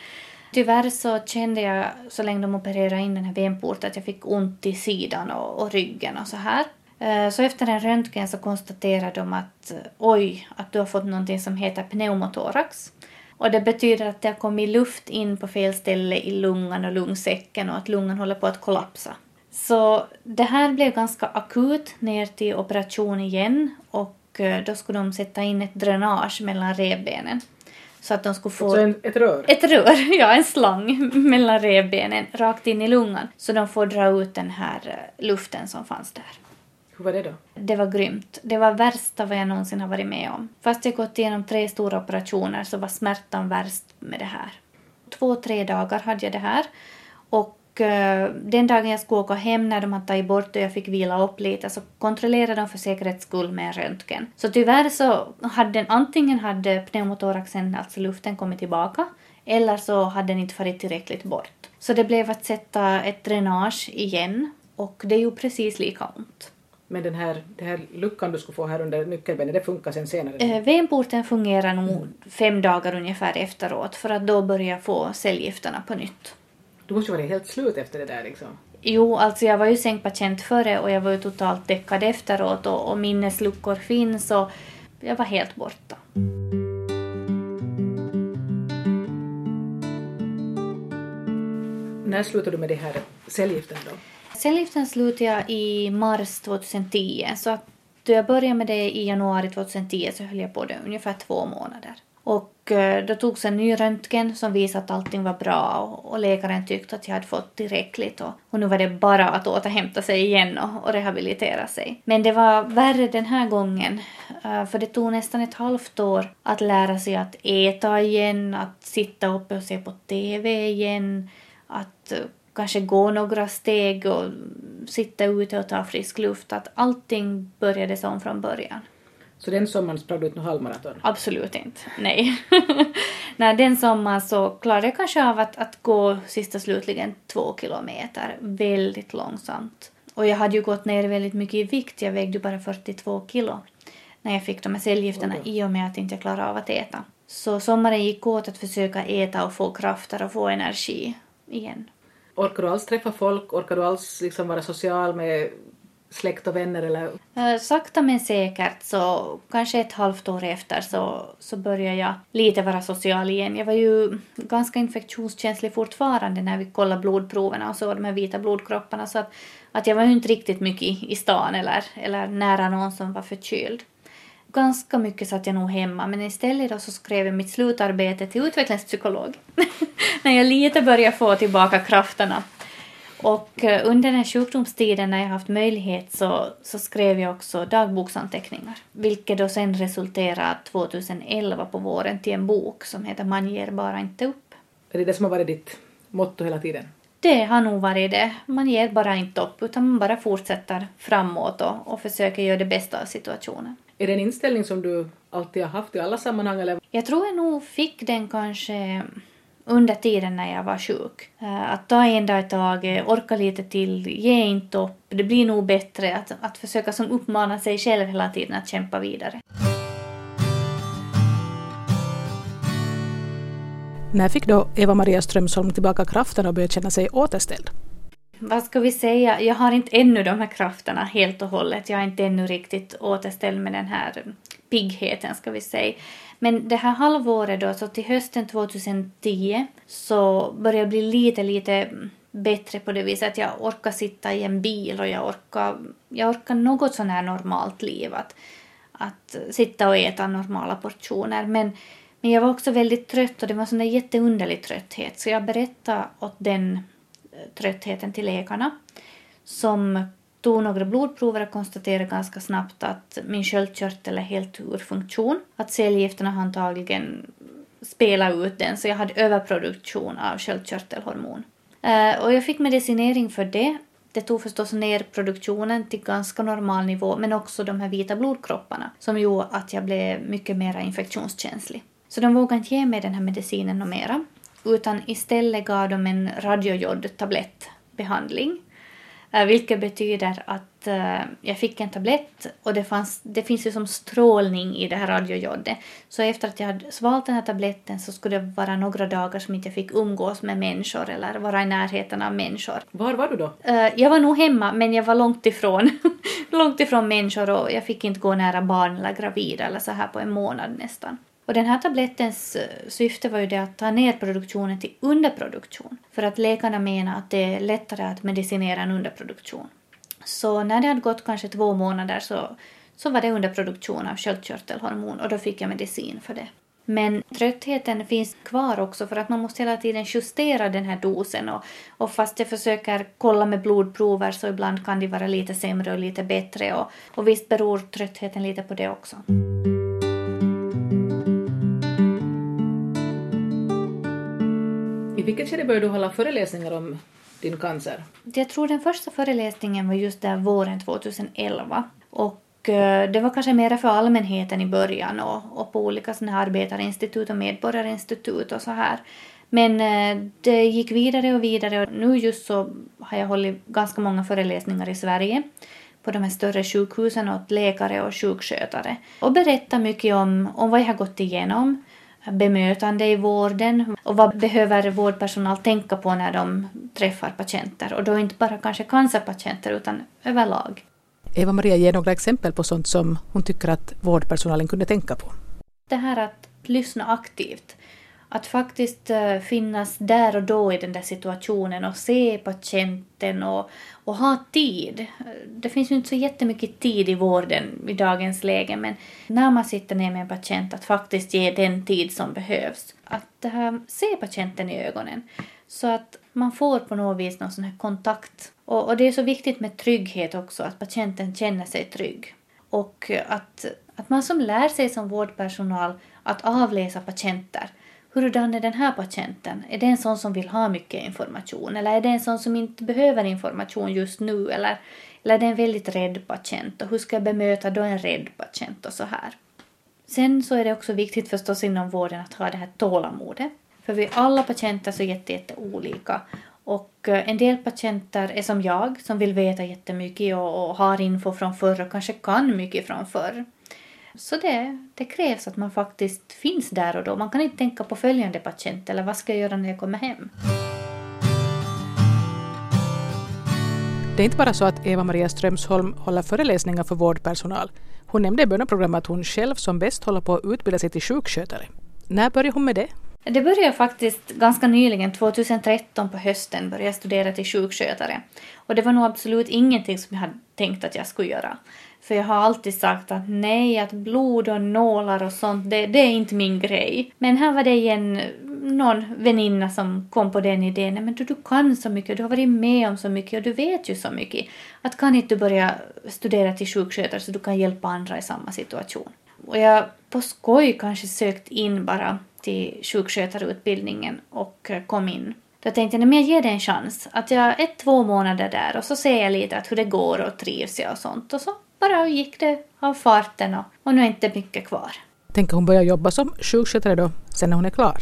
[0.53, 4.27] Tyvärr så kände jag så länge de opererade in den här venporten att jag fick
[4.27, 6.65] ont i sidan och, och ryggen och så här.
[6.99, 11.05] Eh, så efter en röntgen så konstaterade de att eh, oj, att du har fått
[11.05, 12.93] någonting som heter pneumotorax.
[13.31, 16.93] Och det betyder att det har kommit luft in på fel ställe i lungan och
[16.93, 19.17] lungsäcken och att lungan håller på att kollapsa.
[19.53, 25.13] Så det här blev ganska akut ner till operation igen och eh, då skulle de
[25.13, 27.41] sätta in ett dränage mellan revbenen.
[28.01, 28.71] Så att de skulle få...
[28.71, 29.45] Så en, ett rör?
[29.49, 33.29] Ett rör, ja en slang mellan revbenen rakt in i lungan.
[33.37, 34.81] Så de får dra ut den här
[35.19, 36.25] eh, luften som fanns där.
[36.97, 37.33] Hur var det då?
[37.55, 38.39] Det var grymt.
[38.43, 40.49] Det var värsta vad jag någonsin har varit med om.
[40.61, 44.53] Fast jag gått igenom tre stora operationer så var smärtan värst med det här.
[45.11, 46.65] Två, tre dagar hade jag det här.
[47.31, 47.59] Och
[48.35, 51.23] den dagen jag skulle åka hem när de hade tagit bort och jag fick vila
[51.23, 54.27] upp lite så kontrollerade de för säkerhets skull med en röntgen.
[54.37, 59.07] Så tyvärr så hade den antingen hade pneumotoraxen, alltså luften, kommit tillbaka
[59.45, 61.69] eller så hade den inte farit tillräckligt bort.
[61.79, 66.53] Så det blev att sätta ett dränage igen och det gjorde precis lika ont.
[66.89, 70.07] Men den här, den här luckan du skulle få här under nyckelbenet, det funkar sen
[70.07, 70.37] senare?
[70.37, 75.95] Eh, Venporten fungerar nog fem dagar ungefär efteråt för att då börja få cellgifterna på
[75.95, 76.35] nytt.
[76.93, 78.49] Du måste ju vara helt slut efter det där liksom.
[78.81, 82.91] Jo, alltså jag var ju sängpatient före och jag var ju totalt däckad efteråt och,
[82.91, 84.51] och minnesluckor finns och
[85.01, 85.97] jag var helt borta.
[92.07, 93.97] När slutade du med de här cellgifterna då?
[94.39, 97.67] Cellgiften slutade jag i mars 2010 så att
[98.03, 101.47] då jag började med det i januari 2010 så höll jag på det ungefär två
[101.47, 101.95] månader.
[102.25, 106.67] Och eh, då togs en ny röntgen som visade att allting var bra och, läkaren
[106.67, 110.25] tyckte att jag hade fått tillräckligt och, och nu var det bara att återhämta sig
[110.25, 112.03] igen och, och rehabilitera sig.
[112.05, 114.01] Men det var värre den här gången
[114.45, 118.83] eh, för det tog nästan ett halvt år att lära sig att äta igen, att
[118.83, 121.31] sitta uppe och se på TV igen,
[121.67, 122.19] att eh,
[122.53, 124.25] kanske gå några steg och
[124.87, 126.53] sitta ute och ta frisk luft.
[126.53, 128.81] Att allting började som från början.
[129.45, 130.95] Så den sommaren sprang du ut något halvmaraton?
[131.03, 132.43] Absolut inte, nej.
[133.37, 138.37] Nej, den sommaren så klarade jag kanske av att, att gå sista slutligen två kilometer
[138.41, 139.93] väldigt långsamt.
[140.15, 143.59] Och jag hade ju gått ner väldigt mycket i vikt, jag vägde bara 42 kilo
[144.23, 146.71] när jag fick de här cellgifterna i och med att jag inte klarade av att
[146.71, 147.05] äta.
[147.27, 151.15] Så sommaren gick åt att försöka äta och få krafter och få energi
[151.47, 151.91] igen.
[152.35, 153.53] Orkar du alls träffa folk?
[153.53, 155.51] Orkar du alls liksom vara social med
[156.13, 156.83] släkt och vänner?
[156.83, 157.11] Eller?
[157.35, 162.63] Eh, sakta men säkert, så kanske ett halvt år efter så, så började jag lite
[162.63, 163.57] vara social igen.
[163.57, 168.39] Jag var ju ganska infektionskänslig fortfarande när vi kollade blodproverna och såg de här vita
[168.39, 169.33] blodkropparna så att,
[169.73, 173.13] att jag var ju inte riktigt mycket i, i stan eller, eller nära någon som
[173.13, 173.83] var förkyld
[174.53, 178.43] ganska mycket satt jag nog hemma men istället då så skrev jag mitt slutarbete till
[178.43, 179.35] utvecklingspsykolog.
[180.23, 182.43] när jag lite började få tillbaka krafterna.
[183.23, 187.65] Och eh, under den här sjukdomstiden när jag haft möjlighet så, så skrev jag också
[187.65, 188.79] dagboksanteckningar.
[188.93, 194.01] Vilket då sen resulterade 2011 på våren till en bok som heter Man ger bara
[194.01, 194.55] inte upp.
[194.91, 195.79] Är det det som har varit ditt
[196.11, 196.85] motto hela tiden?
[197.21, 198.35] Det har nog varit det.
[198.47, 202.65] Man ger bara inte upp utan man bara fortsätter framåt och, och försöker göra det
[202.65, 203.77] bästa av situationen.
[203.99, 206.61] Är det en inställning som du alltid har haft i alla sammanhang?
[206.61, 206.81] Eller?
[206.91, 209.03] Jag tror jag nog fick den kanske
[209.65, 211.31] under tiden när jag var sjuk.
[211.39, 214.91] Eh, att ta en dag i taget, orka lite till, ge inte upp.
[215.09, 218.99] Det blir nog bättre att, att försöka som uppmana sig själv hela tiden att kämpa
[218.99, 219.41] vidare.
[224.15, 227.71] När fick då Eva-Maria Strömsholm tillbaka kraften och började känna sig återställd?
[228.45, 231.89] vad ska vi säga, jag har inte ännu de här krafterna helt och hållet.
[231.89, 234.23] Jag är inte ännu riktigt återställd med den här
[234.71, 235.95] piggheten ska vi säga.
[236.43, 241.91] Men det här halvåret då, så till hösten 2010 så började jag bli lite, lite
[242.31, 245.79] bättre på det viset att jag orkar sitta i en bil och jag orkar,
[246.09, 248.15] jag orkar något sån här normalt liv.
[248.15, 248.35] Att,
[248.93, 251.47] att sitta och äta normala portioner.
[251.47, 251.77] Men,
[252.21, 255.21] men jag var också väldigt trött och det var en sån där jätteunderlig trötthet.
[255.21, 256.81] Så jag berättade åt den
[257.33, 258.71] eh, tröttheten till läkarna
[259.45, 260.07] som
[260.43, 265.41] tog några blodprover och konstaterade ganska snabbt att min sköldkörtel är helt ur funktion.
[265.57, 267.33] Att cellgifterna har antagligen
[267.83, 271.45] spelat ut den så jag hade överproduktion av sköldkörtelhormon.
[271.83, 273.79] Eh, och jag fick medicinering för det.
[274.13, 278.91] Det tog förstås ner produktionen till ganska normal nivå men också de här vita blodkropparna
[278.99, 281.83] som gjorde att jag blev mycket mer infektionskänslig.
[282.09, 284.25] Så de vågade inte ge mig den här medicinen och mera
[284.65, 287.17] utan istället gav de en radiojodtablettbehandling.
[287.17, 288.61] tablettbehandling
[289.33, 293.87] vilket betyder att uh, jag fick en tablett och det, fanns, det finns ju som
[293.87, 295.79] strålning i det här radiojodet.
[296.09, 299.41] Så efter att jag hade svalt den här tabletten så skulle det vara några dagar
[299.41, 302.79] som inte jag fick umgås med människor eller vara i närheten av människor.
[302.91, 303.53] Var var du då?
[303.69, 305.91] Uh, jag var nog hemma men jag var långt ifrån,
[306.51, 310.09] långt ifrån människor och jag fick inte gå nära barn eller gravida eller så här
[310.09, 311.19] på en månad nästan.
[311.53, 315.99] Och den här tablettens eh, syfte var ju det att ta ner produktionen till underproduktion.
[316.13, 319.67] För att läkarna menar att det är lättare att medicinera en underproduktion.
[320.25, 322.57] Så när det hade gått kanske två månader så,
[322.97, 326.49] så var det underproduktion av sköldkörtelhormon och då fick jag medicin för det.
[326.85, 331.49] Men tröttheten finns kvar också för att man måste hela tiden justera den här dosen
[331.49, 335.93] och, och fast jag försöker kolla med blodprover så ibland kan det vara lite sämre
[335.93, 339.17] och lite bättre och, och visst beror tröttheten lite på det också.
[345.23, 346.99] I vilket skede började du hålla föreläsningar om
[347.41, 348.03] din cancer?
[348.35, 351.85] Jag tror den första föreläsningen var just där våren 2011.
[352.11, 356.33] Och eh, det var kanske mera för allmänheten i början och, och på olika såna
[356.33, 358.99] här arbetarinstitut och medborgarinstitut och så här.
[359.49, 364.01] Men eh, det gick vidare och vidare och nu just så har jag hållit ganska
[364.01, 365.43] många föreläsningar i Sverige
[366.03, 370.81] på de här större sjukhusen åt läkare och sjukskötare och berättat mycket om, om vad
[370.81, 371.85] jag har gått igenom
[372.31, 378.19] bemötande i vården och vad behöver vårdpersonal tänka på när de träffar patienter och då
[378.19, 380.85] inte bara kanske cancerpatienter utan överlag.
[381.35, 385.33] Eva-Maria ger några exempel på sånt som hon tycker att vårdpersonalen kunde tänka på.
[385.89, 387.77] Det här att lyssna aktivt
[388.35, 393.71] att faktiskt eh, finnas där och då i den där situationen och se patienten och,
[394.05, 395.07] och ha tid.
[395.47, 398.95] Det finns ju inte så jättemycket tid i vården i dagens läge men
[399.27, 402.95] när man sitter ner med en patient att faktiskt ge den tid som behövs.
[403.05, 405.23] Att äh, se patienten i ögonen
[405.69, 408.53] så att man får på något vis någon sån här kontakt.
[408.65, 412.35] Och, och det är så viktigt med trygghet också, att patienten känner sig trygg.
[412.71, 413.65] Och att,
[413.97, 415.93] att man som lär sig som vårdpersonal
[416.23, 417.71] att avläsa patienter
[418.15, 419.65] Hurdan är den här patienten?
[419.69, 422.57] Är det en sån som vill ha mycket information eller är det en sån som
[422.57, 424.81] inte behöver information just nu eller,
[425.23, 428.29] eller är det en väldigt rädd patient och hur ska jag bemöta då en rädd
[428.37, 429.35] patient och så här.
[430.07, 433.53] Sen så är det också viktigt förstås inom vården att ha det här tålamodet.
[433.83, 436.21] För vi alla patienter så jätte, jätte olika.
[436.65, 441.01] Och eh, en del patienter är som jag som vill veta jättemycket och, och har
[441.01, 443.45] info från förr och kanske kan mycket från förr.
[444.15, 447.17] Så det, det krävs att man faktiskt finns där och då.
[447.17, 449.99] Man kan inte tänka på följande patient eller vad ska jag göra när jag kommer
[449.99, 450.31] hem.
[454.17, 457.71] Det är inte bara så att Eva-Maria Strömsholm håller föreläsningar för vårdpersonal.
[458.07, 461.03] Hon nämnde i böneprogrammet att hon själv som bäst håller på att utbilda sig till
[461.03, 461.67] sjukskötare.
[462.09, 462.89] När började hon med det?
[463.25, 468.23] Det började faktiskt ganska nyligen, 2013 på hösten, började jag studera till sjukskötare.
[468.55, 471.59] Och det var nog absolut ingenting som jag hade tänkt att jag skulle göra.
[472.03, 475.99] För jag har alltid sagt att nej, att blod och nålar och sånt, det, det
[475.99, 477.13] är inte min grej.
[477.19, 478.21] Men här var det igen
[478.63, 480.95] någon väninna som kom på den idén.
[480.95, 483.43] Nej, men du, du kan så mycket, du har varit med om så mycket och
[483.43, 484.47] du vet ju så mycket.
[484.83, 485.75] Att kan inte du börja
[486.09, 489.09] studera till sjukskötare så du kan hjälpa andra i samma situation?
[489.47, 495.35] Och jag på skoj kanske sökt in bara till sjukskötarutbildningen och eh, kom in.
[495.61, 497.09] Då tänkte jag, men jag ger det en chans.
[497.13, 500.21] Att jag är två månader där och så ser jag lite att hur det går
[500.21, 501.33] och trivs jag och sånt.
[501.33, 501.51] Och så
[501.83, 504.91] bara gick det av farten och, och nu är inte mycket kvar.
[505.33, 507.97] Tänker hon börja jobba som sjukskötare då, sen när hon är klar?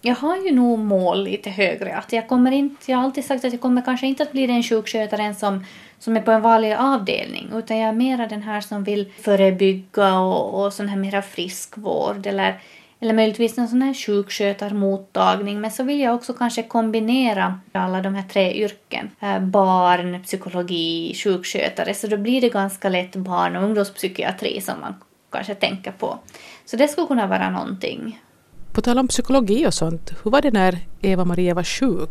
[0.00, 1.96] Jag har ju nog mål lite högre.
[1.96, 4.46] Att jag, kommer inte, jag har alltid sagt att jag kommer kanske inte att bli
[4.46, 5.64] den sjukskötaren som,
[5.98, 7.50] som är på en vanlig avdelning.
[7.54, 12.26] Utan jag är mera den här som vill förebygga och, och sån här mera friskvård.
[12.26, 12.60] Eller
[13.00, 15.60] eller möjligtvis en sån här sjukskötarmottagning.
[15.60, 19.10] Men så vill jag också kanske kombinera alla de här tre yrken.
[19.20, 21.94] Eh, barn, psykologi, sjukskötare.
[21.94, 24.94] Så då blir det ganska lätt barn och ungdomspsykiatri som man
[25.32, 26.18] kanske tänker på.
[26.64, 28.20] Så det skulle kunna vara någonting.
[28.72, 32.10] På tal om psykologi och sånt, hur var det när Eva-Maria var sjuk?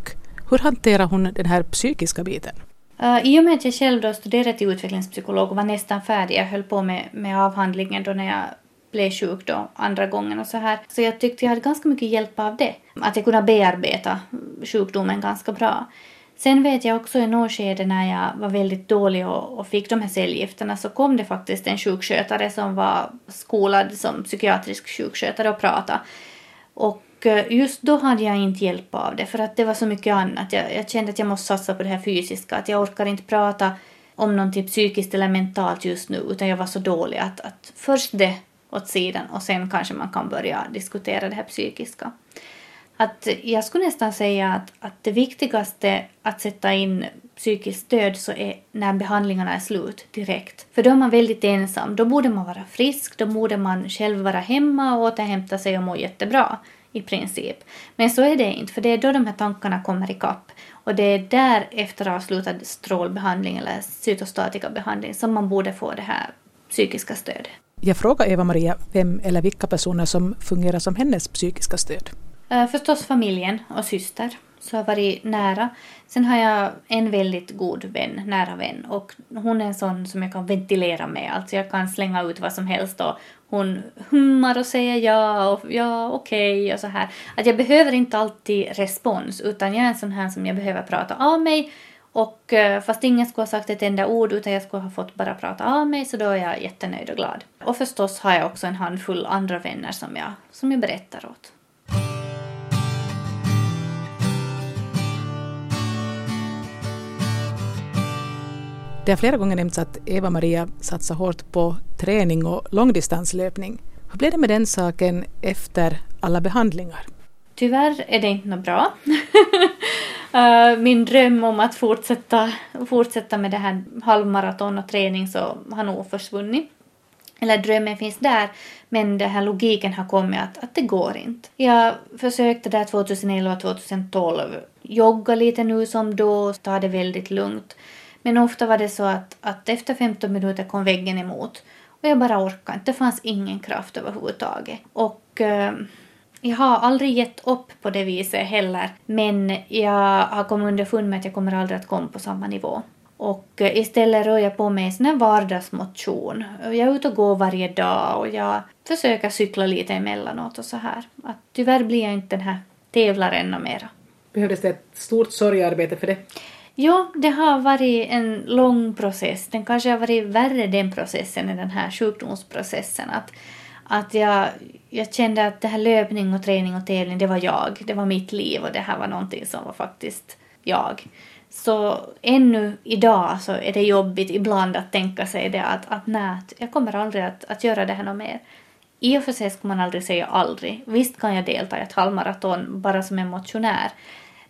[0.50, 2.54] Hur hanterar hon den här psykiska biten?
[3.02, 6.36] Uh, I och med att jag själv då studerade till utvecklingspsykolog och var nästan färdig,
[6.36, 8.44] jag höll på med, med avhandlingen då när jag
[8.90, 10.78] blev sjuk då andra gången och så här.
[10.88, 12.74] Så jag tyckte jag hade ganska mycket hjälp av det.
[13.00, 14.20] Att jag kunde bearbeta
[14.64, 15.86] sjukdomen ganska bra.
[16.36, 19.90] Sen vet jag också i något skede när jag var väldigt dålig och, och, fick
[19.90, 25.50] de här cellgifterna så kom det faktiskt en sjukskötare som var skolad som psykiatrisk sjukskötare
[25.50, 26.00] och pratade.
[26.74, 29.86] Och eh, just då hade jag inte hjälp av det för att det var så
[29.86, 30.52] mycket annat.
[30.52, 33.22] Jag, jag kände att jag måste satsa på det här fysiska, att jag orkar inte
[33.22, 33.70] prata
[34.14, 38.10] om någonting psykiskt eller mentalt just nu utan jag var så dålig att, att först
[38.12, 38.34] det
[38.70, 42.12] åt sidan och sen kanske man kan börja diskutera det här psykiska.
[42.96, 47.06] Att jag skulle nästan säga att, att det viktigaste att sätta in
[47.36, 50.66] psykiskt stöd så är när behandlingarna är slut direkt.
[50.74, 51.96] För då är man väldigt ensam.
[51.96, 55.84] Då borde man vara frisk, då borde man själv vara hemma och återhämta sig och
[55.84, 56.58] må jättebra
[56.92, 57.56] i princip.
[57.96, 60.52] Men så är det inte, för det är då de här tankarna kommer ikapp.
[60.84, 66.30] Och det är där efter avslutad strålbehandling eller cytostatikabehandling som man borde få det här
[66.70, 67.48] psykiska stödet.
[67.82, 72.10] Jag frågar Eva-Maria vem eller vilka personer som fungerar som hennes psykiska stöd.
[72.48, 75.68] Eh, förstås familjen och syster, så har varit nära.
[76.06, 80.22] Sen har jag en väldigt god vän, nära vän, och hon är en sån som
[80.22, 81.32] jag kan ventilera med.
[81.34, 83.14] Alltså jag kan slänga ut vad som helst och
[83.48, 87.08] hon hummar och säger ja och ja okej okay och så här.
[87.36, 90.82] Att jag behöver inte alltid respons utan jag är en sån här som jag behöver
[90.82, 91.72] prata av mig
[92.12, 95.14] och eh, fast ingen skulle ha sagt ett enda ord utan jag skulle ha fått
[95.14, 97.44] bara prata av mig så då är jag jättenöjd och glad.
[97.64, 101.52] Och förstås har jag också en handfull andra vänner som jag, som jag berättar åt.
[109.06, 113.82] Det har flera gånger nämnts att Eva-Maria satsar hårt på träning och långdistanslöpning.
[114.10, 117.06] Hur blev det med den saken efter alla behandlingar?
[117.54, 118.92] Tyvärr är det inte något bra.
[120.32, 122.52] Eh, min dröm om att fortsätta,
[122.86, 126.70] fortsätta med det här halvmaraton och träning så har nog försvunnit.
[127.40, 128.48] Eller drömmen finns där,
[128.88, 131.48] men den här logiken har kommit att, att det går inte.
[131.56, 137.76] Jag försökte där 2011-2012 jogga lite nu som då, ta det väldigt lugnt.
[138.22, 142.18] Men ofta var det så att, att efter 15 minuter kom väggen emot och jag
[142.18, 142.92] bara orkade inte.
[142.92, 144.80] Det fanns ingen kraft överhuvudtaget.
[144.92, 145.72] Och eh,
[146.40, 151.18] jag har aldrig gett upp på det viset heller, men jag har kommit underfund med
[151.18, 152.82] att jag kommer aldrig att komma på samma nivå.
[153.16, 156.44] Och istället rör jag på mig sån vardagsmotion.
[156.62, 160.76] Jag är ute och går varje dag och jag försöker cykla lite emellanåt och så
[160.76, 161.02] här.
[161.24, 162.58] Att tyvärr blir jag inte den här
[162.90, 163.88] tävlaren och mera.
[164.32, 166.16] Behövdes det ett stort sorgarbete för det?
[166.74, 169.48] Ja, det har varit en lång process.
[169.48, 173.10] Den kanske har varit värre den processen än den här sjukdomsprocessen.
[173.10, 173.32] Att
[173.84, 174.48] Att jag,
[174.90, 177.78] jag kände att det här löpning och träning och tävling, det var jag.
[177.84, 181.06] Det var mitt liv och det här var någonting som var faktiskt jag.
[181.50, 186.36] Så ännu idag så är det jobbigt ibland att tänka sig det att, att nej,
[186.58, 188.40] jag kommer aldrig att, att göra det här något mer.
[189.00, 190.82] I och för sig ska man aldrig säga aldrig.
[190.86, 193.90] Visst kan jag delta i ett halvmaraton bara som en motionär.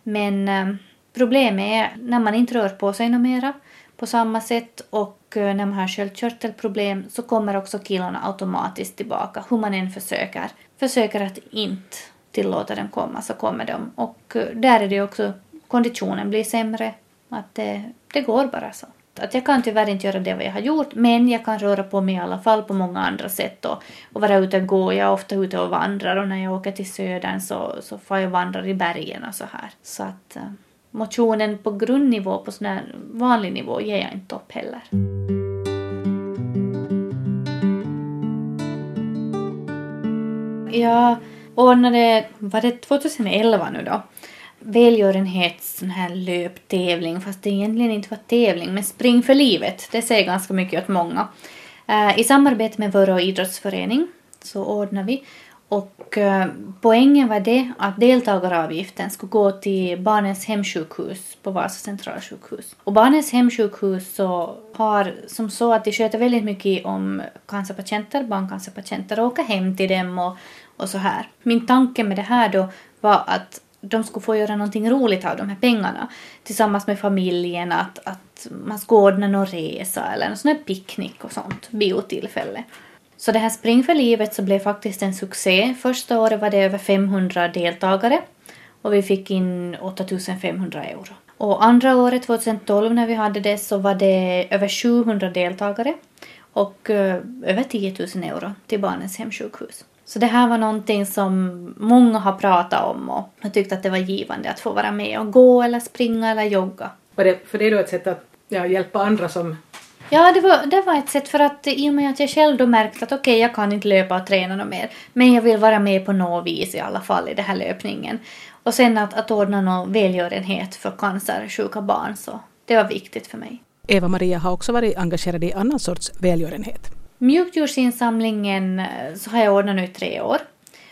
[0.03, 0.75] Men eh,
[1.13, 3.53] problemet är när man inte rör på sig något mera
[4.01, 9.43] på samma sätt och eh, när man har sköldkörtelproblem så kommer också killarna automatiskt tillbaka
[9.49, 10.49] hur man än försöker.
[10.79, 11.97] Försöker att inte
[12.31, 15.33] tillåta dem komma så kommer de och eh, där är det också
[15.67, 16.93] konditionen blir sämre.
[17.29, 17.83] Att det,
[18.13, 18.87] det går bara så.
[19.19, 21.83] Att jag kan tyvärr inte göra det vad jag har gjort men jag kan röra
[21.83, 23.83] på mig i alla fall på många andra sätt och,
[24.13, 24.93] och vara ute och gå.
[24.93, 28.17] Jag är ofta ute och vandrar och när jag åker till södern så, så får
[28.17, 29.69] jag vandra i bergen och så här.
[29.83, 30.51] Så att uh,
[30.91, 34.81] motionen på grundnivå, på sån här vanlig nivå, ger jag inte upp heller.
[40.71, 41.15] Jag
[41.55, 44.01] ordnade, var det 2011 nu då,
[44.59, 50.01] välgörenhets sån här löptävling, fast det egentligen inte var tävling, men Spring för livet, det
[50.01, 51.27] säger ganska mycket åt många.
[51.87, 54.07] Eh, I samarbete med Vörå idrottsförening
[54.43, 55.23] så ordnade vi
[55.71, 56.47] och eh,
[56.81, 62.75] poängen var det att deltagaravgiften skulle gå till Barnens hemsjukhus på Vasa centralsjukhus.
[62.83, 69.19] Och Barnens hemsjukhus så har som så att de sköter väldigt mycket om cancerpatienter, barncancerpatienter
[69.19, 70.37] och åker hem till dem och,
[70.77, 71.29] och så här.
[71.43, 72.67] Min tanke med det här då
[73.01, 76.07] var att de skulle få göra någonting roligt av de här pengarna
[76.43, 81.23] tillsammans med familjen, att, att man skulle ordna någon resa eller någon sån här picknick
[81.23, 82.63] och sånt, biotillfälle.
[83.21, 85.75] Så det här Spring för livet så blev faktiskt en succé.
[85.81, 88.21] Första året var det över 500 deltagare
[88.81, 91.13] och vi fick in 8500 euro.
[91.37, 95.93] Och andra året, 2012, när vi hade det så var det över 700 deltagare
[96.53, 99.85] och eh, över 10 000 euro till Barnens hemsjukhus.
[100.05, 103.89] Så det här var någonting som många har pratat om och har tyckt att det
[103.89, 106.89] var givande att få vara med och gå eller springa eller jogga.
[107.15, 109.57] Var det för dig då ett sätt att ja, hjälpa andra som...
[110.13, 112.57] Ja, det var, det var ett sätt för att i och med att jag själv
[112.57, 115.41] då märkt att okej, okay, jag kan inte löpa och träna något mer, men jag
[115.41, 118.19] vill vara med på något vis i alla fall i den här löpningen.
[118.63, 123.37] Och sen att, att ordna någon välgörenhet för cancersjuka barn, så det var viktigt för
[123.37, 123.63] mig.
[123.87, 126.91] Eva-Maria har också varit engagerad i annan sorts välgörenhet.
[127.17, 130.37] Mjukdjursinsamlingen eh, så har jag ordnat nu i tre år.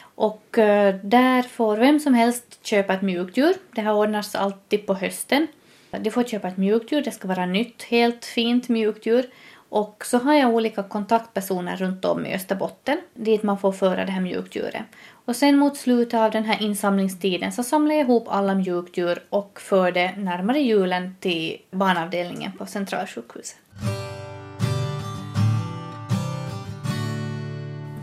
[0.02, 3.54] Och eh, där får vem som helst köpa ett mjukdjur.
[3.76, 5.48] Det här ordnas alltid på hösten.
[5.92, 9.26] De får köpa ett mjukdjur, det ska vara nytt, helt fint mjukdjur.
[9.70, 14.12] Och så har jag olika kontaktpersoner runt om i Österbotten dit man får föra det
[14.12, 14.84] här mjukdjuret.
[15.26, 19.62] Och sen mot slutet av den här insamlingstiden så samlar jag ihop alla mjukdjur och
[19.62, 23.58] för det närmare julen till barnavdelningen på Centralsjukhuset.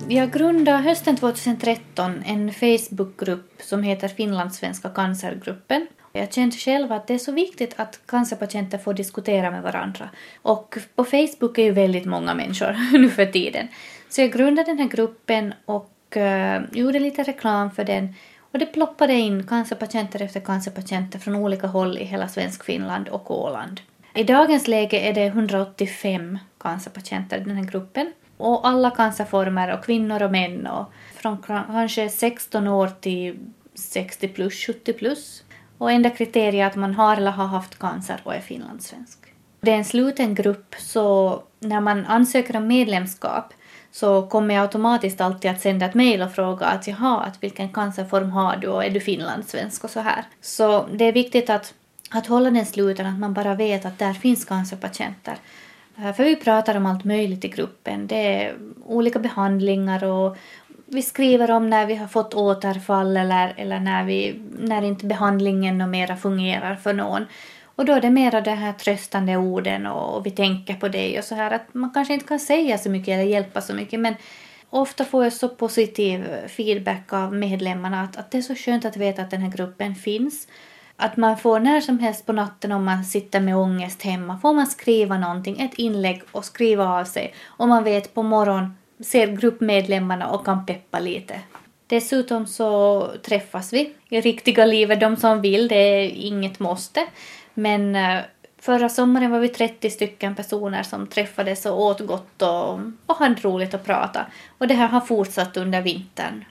[0.09, 5.87] Jag grundade hösten 2013 en Facebookgrupp som heter Finlandssvenska cancergruppen.
[6.17, 10.11] Jag kände själv att det är så viktigt att cancerpatienter får diskutera med varandra.
[10.43, 13.69] Och på Facebook är ju väldigt många människor nu för tiden.
[14.09, 18.15] Så jag grundade den här gruppen och uh, gjorde lite reklam för den.
[18.53, 23.31] Och det ploppade in cancerpatienter efter cancerpatienter från olika håll i hela svensk Finland och
[23.31, 23.81] Åland.
[24.15, 29.85] I dagens läge är det 185 cancerpatienter i den här gruppen och alla cancerformer och
[29.85, 33.39] kvinnor och män och från kanske 16 år till
[33.75, 35.43] 60 plus, 70 plus.
[35.79, 39.19] Och enda kriteriet är att man har eller har haft cancer och är finlandssvensk.
[39.61, 43.53] Det är en sluten grupp så när man ansöker om medlemskap
[43.91, 47.69] så kommer jag automatiskt alltid att sända ett mejl och fråga att jaha, att vilken
[47.69, 50.25] cancerform har du och är du finlandssvensk och så här.
[50.41, 51.75] Så det är viktigt att,
[52.11, 55.37] att hålla den sluten, att man bara vet att där finns cancerpatienter.
[55.99, 58.07] Eh, för vi pratar om allt möjligt i gruppen.
[58.07, 60.37] Det är olika behandlingar och
[60.87, 65.81] vi skriver om när vi har fått återfall eller, eller när, vi, när inte behandlingen
[65.81, 67.27] och mera fungerar för någon.
[67.65, 71.19] Och då är det mera de här tröstande orden och, och vi tänker på det
[71.19, 74.01] och så här att man kanske inte kan säga så mycket eller hjälpa så mycket
[74.01, 74.15] men
[74.71, 78.97] ofta får jag så positiv feedback av medlemmarna att, att det är så skönt att
[78.97, 80.49] veta att den här gruppen finns
[80.97, 84.53] att man får när som helst på natten om man sitter med ångest hemma får
[84.53, 87.35] man skriva någonting, ett inlägg och skriva av sig.
[87.47, 91.41] Och man vet på morgonen ser gruppmedlemmarna och kan peppa lite.
[91.87, 97.07] Dessutom så träffas vi i riktiga livet, de som vill, det är inget måste.
[97.55, 98.21] Men eh,
[98.59, 103.41] förra sommaren var vi 30 stycken personer som träffades och åt gott och, och hade
[103.41, 104.27] roligt att prata.
[104.59, 106.45] Och det här har fortsatt under vintern.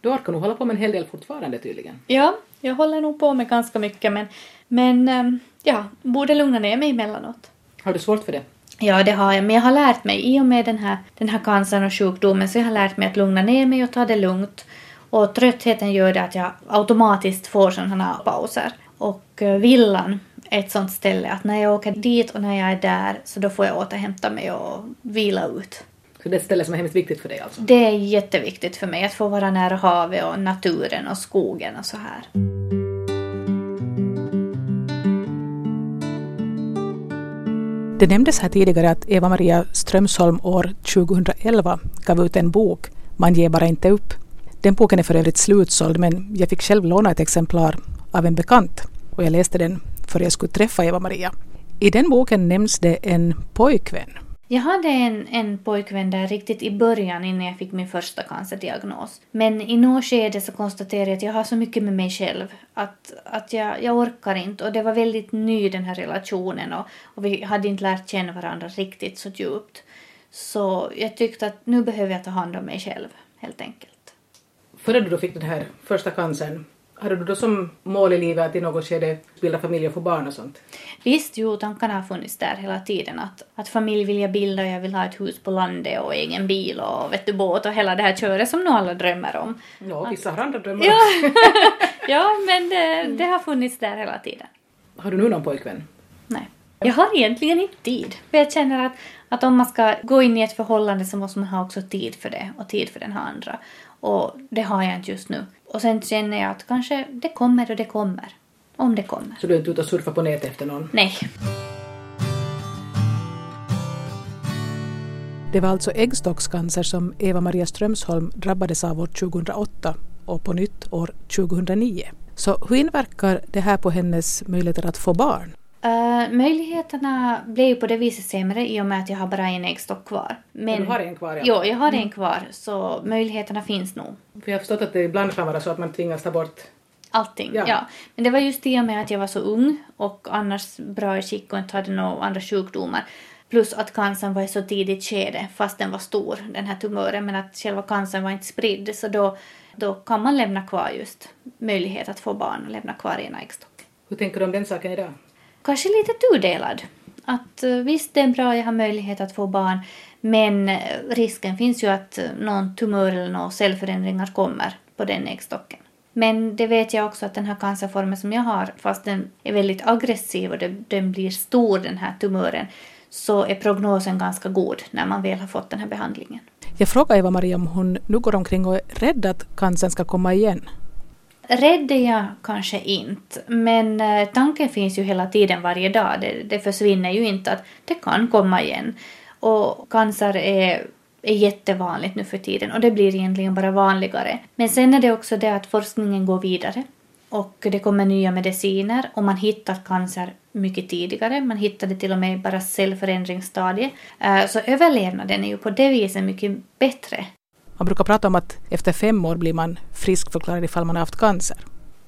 [0.00, 2.00] Du orkar nog hålla på med en hel del fortfarande tydligen.
[2.06, 4.26] Ja, jag håller nog på med ganska mycket men,
[4.68, 7.50] men ehm, ja, borde lugna ner mig emellanåt.
[7.82, 8.42] Har du svårt för det?
[8.78, 9.44] Ja, det har jag.
[9.44, 12.48] Men jag har lärt mig, i och med den här, den här cancern och sjukdomen,
[12.48, 14.64] så jag har lärt mig att lugna ner mig och ta det lugnt.
[15.10, 18.72] Och tröttheten gör det att jag automatiskt får sådana här pauser.
[18.98, 20.20] Och eh, villan
[20.50, 23.40] är ett sånt ställe att när jag åker dit och när jag är där så
[23.40, 25.84] då får jag återhämta mig och vila ut.
[26.22, 27.60] Så det är ett ställe som är hemskt viktigt för dig alltså?
[27.60, 31.86] Det är jätteviktigt för mig att få vara nära havet och naturen och skogen och
[31.86, 32.85] så här.
[37.98, 42.86] Det nämndes här tidigare att Eva-Maria Strömsholm år 2011 gav ut en bok,
[43.16, 44.14] Man ger bara inte upp.
[44.60, 47.76] Den boken är för övrigt slutsåld men jag fick själv låna ett exemplar
[48.10, 51.32] av en bekant och jag läste den för jag skulle träffa Eva-Maria.
[51.80, 54.10] I den boken nämns det en pojkvän.
[54.48, 59.20] Jag hade en, en pojkvän där riktigt i början innan jag fick min första cancerdiagnos.
[59.30, 62.52] Men i något skede så konstaterade jag att jag har så mycket med mig själv
[62.74, 64.64] att, att jag, jag orkar inte.
[64.64, 68.32] Och det var väldigt ny den här relationen och, och vi hade inte lärt känna
[68.32, 69.82] varandra riktigt så djupt.
[70.30, 74.14] Så jag tyckte att nu behöver jag ta hand om mig själv helt enkelt.
[74.76, 76.64] Före du då fick den här första cancern,
[76.98, 80.00] hade du då som mål i livet att i något skede bilda familj och få
[80.00, 80.62] barn och sånt?
[81.02, 83.18] Visst, jo, tankarna har funnits där hela tiden.
[83.18, 86.46] Att, att familj vill jag bilda jag vill ha ett hus på landet och egen
[86.46, 89.60] bil och vet du, båt och hela det här köret som nog alla drömmer om.
[89.78, 90.86] Ja, vissa har andra drömmar.
[90.86, 90.98] Ja,
[92.08, 94.46] ja men det, det har funnits där hela tiden.
[94.96, 95.88] Har du nu någon pojkvän?
[96.26, 96.48] Nej.
[96.78, 98.14] Jag har egentligen inte tid.
[98.30, 98.92] För jag känner att,
[99.28, 102.14] att om man ska gå in i ett förhållande så måste man ha också tid
[102.14, 103.58] för det och tid för den här andra.
[104.00, 105.44] Och det har jag inte just nu.
[105.68, 108.34] Och sen känner jag att kanske det kommer och det kommer.
[108.76, 109.36] Om det kommer.
[109.40, 110.88] Så du är inte ute och surfar på nätet efter någon?
[110.92, 111.18] Nej.
[115.52, 119.94] Det var alltså äggstockscancer som Eva-Maria Strömsholm drabbades av år 2008
[120.24, 122.02] och på nytt år 2009.
[122.34, 125.52] Så hur inverkar det här på hennes möjligheter att få barn?
[125.84, 129.48] Uh, möjligheterna blev ju på det viset sämre i och med att jag har bara
[129.48, 130.36] en äggstock kvar.
[130.52, 131.36] Men, du har en kvar?
[131.36, 134.16] Ja, jo, jag har en kvar så möjligheterna finns nog.
[134.44, 136.60] För jag har förstått att det ibland kan vara så att man tvingas ta bort
[137.10, 137.64] Allting, ja.
[137.68, 137.86] ja.
[138.14, 141.18] Men det var just i och med att jag var så ung och annars bra
[141.18, 143.04] i skick och inte hade några andra sjukdomar.
[143.48, 147.26] Plus att cancern var i så tidigt skede, fast den var stor, den här tumören,
[147.26, 148.90] men att själva cancern var inte spridd.
[148.94, 149.36] Så då,
[149.76, 153.86] då kan man lämna kvar just möjlighet att få barn och lämna kvar en äggstock.
[154.08, 155.12] Hur tänker du om den saken idag?
[155.66, 156.82] Kanske lite tudelad.
[157.24, 159.78] Att eh, visst, det är bra, jag har möjlighet att få barn,
[160.20, 160.78] men eh,
[161.10, 165.78] risken finns ju att eh, någon tumör eller några cellförändringar kommer på den äggstocken.
[166.12, 169.52] Men det vet jag också att den här cancerformen som jag har, fast den är
[169.52, 170.58] väldigt aggressiv och
[170.88, 172.66] den blir stor den här tumören,
[173.10, 176.40] så är prognosen ganska god när man väl har fått den här behandlingen.
[176.78, 180.34] Jag frågade Eva-Maria om hon nu går omkring och är rädd att cancern ska komma
[180.34, 180.68] igen.
[181.48, 186.20] Rädd är jag kanske inte, men eh, tanken finns ju hela tiden varje dag.
[186.20, 188.94] Det, det försvinner ju inte att det kan komma igen.
[189.40, 190.86] Och cancer är
[191.26, 194.38] är jättevanligt nu för tiden och det blir egentligen bara vanligare.
[194.56, 196.82] Men sen är det också det att forskningen går vidare
[197.28, 201.40] och det kommer nya mediciner och man hittar cancer mycket tidigare.
[201.40, 203.92] Man hittade till och med bara cellförändringsstadiet.
[204.18, 207.26] Eh, så överlevnaden är ju på det viset mycket bättre.
[207.78, 211.16] Man brukar prata om att efter fem år blir man friskförklarad ifall man har haft
[211.16, 211.56] cancer.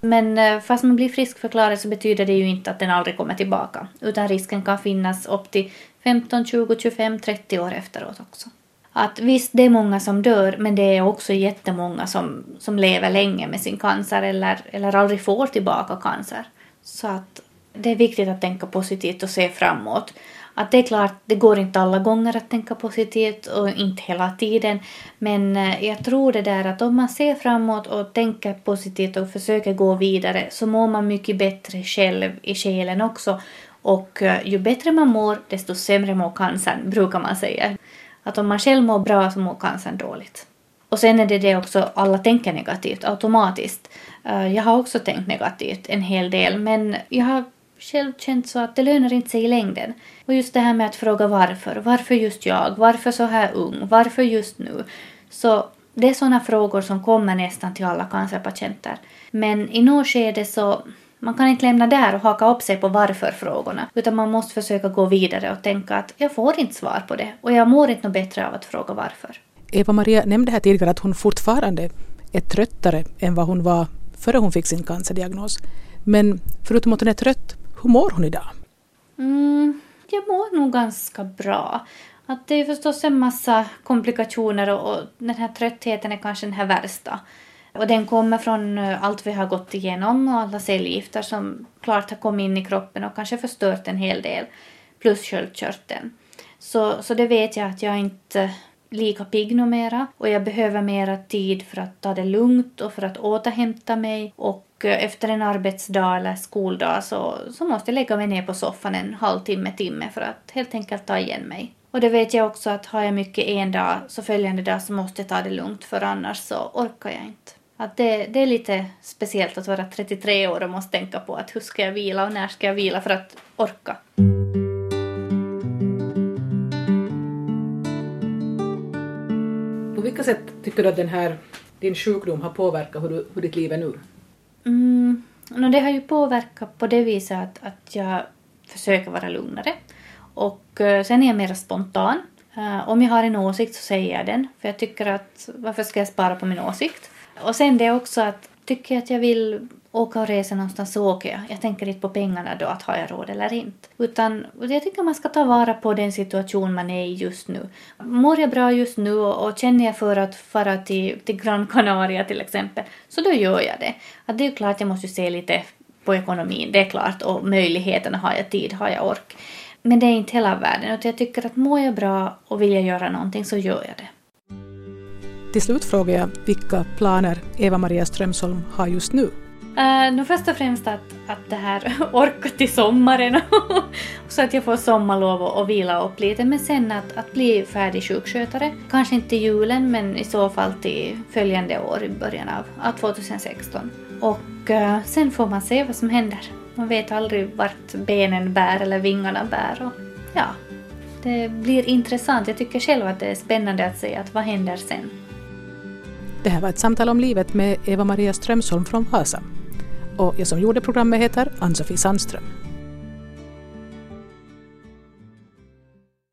[0.01, 3.35] Men eh, fast man blir friskförklarad så betyder det ju inte att den aldrig kommer
[3.35, 3.89] tillbaka.
[4.01, 5.71] Utan risken kan finnas upp till
[6.05, 8.51] 15, 20, 25, 30 år efteråt också
[8.99, 13.11] att visst, det är många som dör, men det är också jättemånga som, som lever
[13.11, 16.45] länge med sin cancer eller, eller aldrig får tillbaka cancer.
[16.83, 17.41] Så att
[17.73, 20.15] det är viktigt att tänka positivt och se framåt.
[20.61, 24.31] Att det är klart, det går inte alla gånger att tänka positivt och inte hela
[24.31, 24.81] tiden.
[25.19, 29.31] Men eh, jag tror det där att om man ser framåt och tänker positivt och
[29.31, 33.41] försöker gå vidare så mår man mycket bättre själv i själen också.
[33.83, 37.77] Och eh, ju bättre man mår, desto sämre mår cancern, brukar man säga.
[38.23, 40.47] Att om man själv mår bra så mår cancern dåligt.
[40.89, 43.91] Och sen är det det också, alla tänker negativt automatiskt.
[44.25, 47.45] Eh, jag har också tänkt negativt en hel del men jag har
[47.79, 49.95] själv känt så att det lönar inte sig i längden.
[50.29, 51.77] Och just det här med att fråga varför.
[51.77, 52.75] Varför just jag?
[52.77, 53.77] Varför så här ung?
[53.83, 54.85] Varför just nu?
[55.31, 58.97] Så det är sådana frågor som kommer nästan till alla cancerpatienter.
[59.31, 60.83] Men i något skede så
[61.19, 64.89] man kan inte lämna där och haka upp sig på varför-frågorna, utan man måste försöka
[64.89, 68.09] gå vidare och tänka att jag får inte svar på det och jag mår inte
[68.09, 69.37] bättre av att fråga varför.
[69.73, 71.91] Eva-Maria nämnde här tidigare att hon fortfarande
[72.33, 73.87] är tröttare än vad hon var
[74.19, 75.59] före hon fick sin cancerdiagnos.
[76.05, 78.49] Men förutom att hon är trött, hur mår hon idag?
[79.19, 79.81] Mm,
[80.13, 81.87] jag mår nog ganska bra.
[82.27, 86.53] Att det är förstås en massa komplikationer och, och den här tröttheten är kanske den
[86.53, 87.21] här värsta.
[87.73, 92.11] Och den kommer från eh, allt vi har gått igenom och alla cellgifter som klart
[92.11, 94.45] har kommit in i kroppen och kanske förstört en hel del.
[94.99, 96.13] Plus sköldkörteln.
[96.59, 98.51] Så, så det vet jag att jag inte
[98.91, 103.03] lika pigg numera och jag behöver mera tid för att ta det lugnt och för
[103.03, 108.17] att återhämta mig och Eh, efter en arbetsdag eller skoldag så, så måste jag lägga
[108.17, 111.75] mig ner på soffan en halvtimme, timme för att helt enkelt ta igen mig.
[111.91, 114.93] Och det vet jag också att har jag mycket en dag så följande dag så
[114.93, 117.53] måste jag ta det lugnt för annars så orkar jag inte.
[117.77, 121.57] Att det, det är lite speciellt att vara 33 år och måste tänka på att
[121.57, 123.97] hur ska jag vila och när ska jag vila för att orka.
[129.95, 131.37] På vilka sätt tycker du att den här,
[131.81, 133.93] din sjukdom har påverkat hur, du, hur ditt liv är nu?
[134.65, 138.23] Mm, no, det har ju påverkat på det viset att, att jag
[138.67, 139.73] försöker vara lugnare.
[140.35, 142.23] Och eh, sen är jag mer spontan.
[142.57, 144.49] Uh, om jag har en åsikt så säger jag den.
[144.61, 147.11] För jag tycker att varför ska jag spara på min åsikt?
[147.43, 150.93] Och sen det är också att tycker jag att jag vill åka och resa någonstans
[150.93, 151.41] så åker jag.
[151.49, 153.89] Jag tänker inte på pengarna då, att har jag råd eller inte.
[153.99, 157.69] Utan jag tycker man ska ta vara på den situation man är i just nu.
[157.99, 161.67] Mår jag bra just nu och, och känner jag för att fara till, till Gran
[161.67, 163.95] Canaria till exempel, så då gör jag det.
[164.27, 165.63] Att det är klart jag måste se lite
[166.05, 169.37] på ekonomin, det är klart, och möjligheterna, har jag tid, har jag ork.
[169.83, 172.73] Men det är inte hela världen, utan jag tycker att mår jag bra och vill
[172.73, 174.09] jag göra någonting så gör jag det.
[175.53, 179.23] Till slut frågar jag vilka planer Eva-Maria Strömsholm har just nu.
[179.23, 183.41] Uh, nu först och främst att, att det här orka till sommaren
[184.29, 186.45] så att jag får sommarlov och, och vila upp lite.
[186.45, 188.73] Men sen att, att bli färdig sjukskötare.
[188.91, 192.93] Kanske inte till julen men i så fall till följande år i början av, av
[192.93, 193.91] 2016.
[194.21, 196.41] Och uh, sen får man se vad som händer.
[196.75, 199.87] Man vet aldrig vart benen bär eller vingarna bär.
[199.87, 199.93] Och,
[200.33, 200.47] ja,
[201.23, 202.49] det blir intressant.
[202.49, 205.11] Jag tycker själv att det är spännande att se att vad händer sen.
[206.43, 209.43] Det här var ett samtal om livet med Eva-Maria Strömsholm från Vasa.
[210.17, 212.43] Och jag som gjorde programmet heter Ann-Sofie Sandström.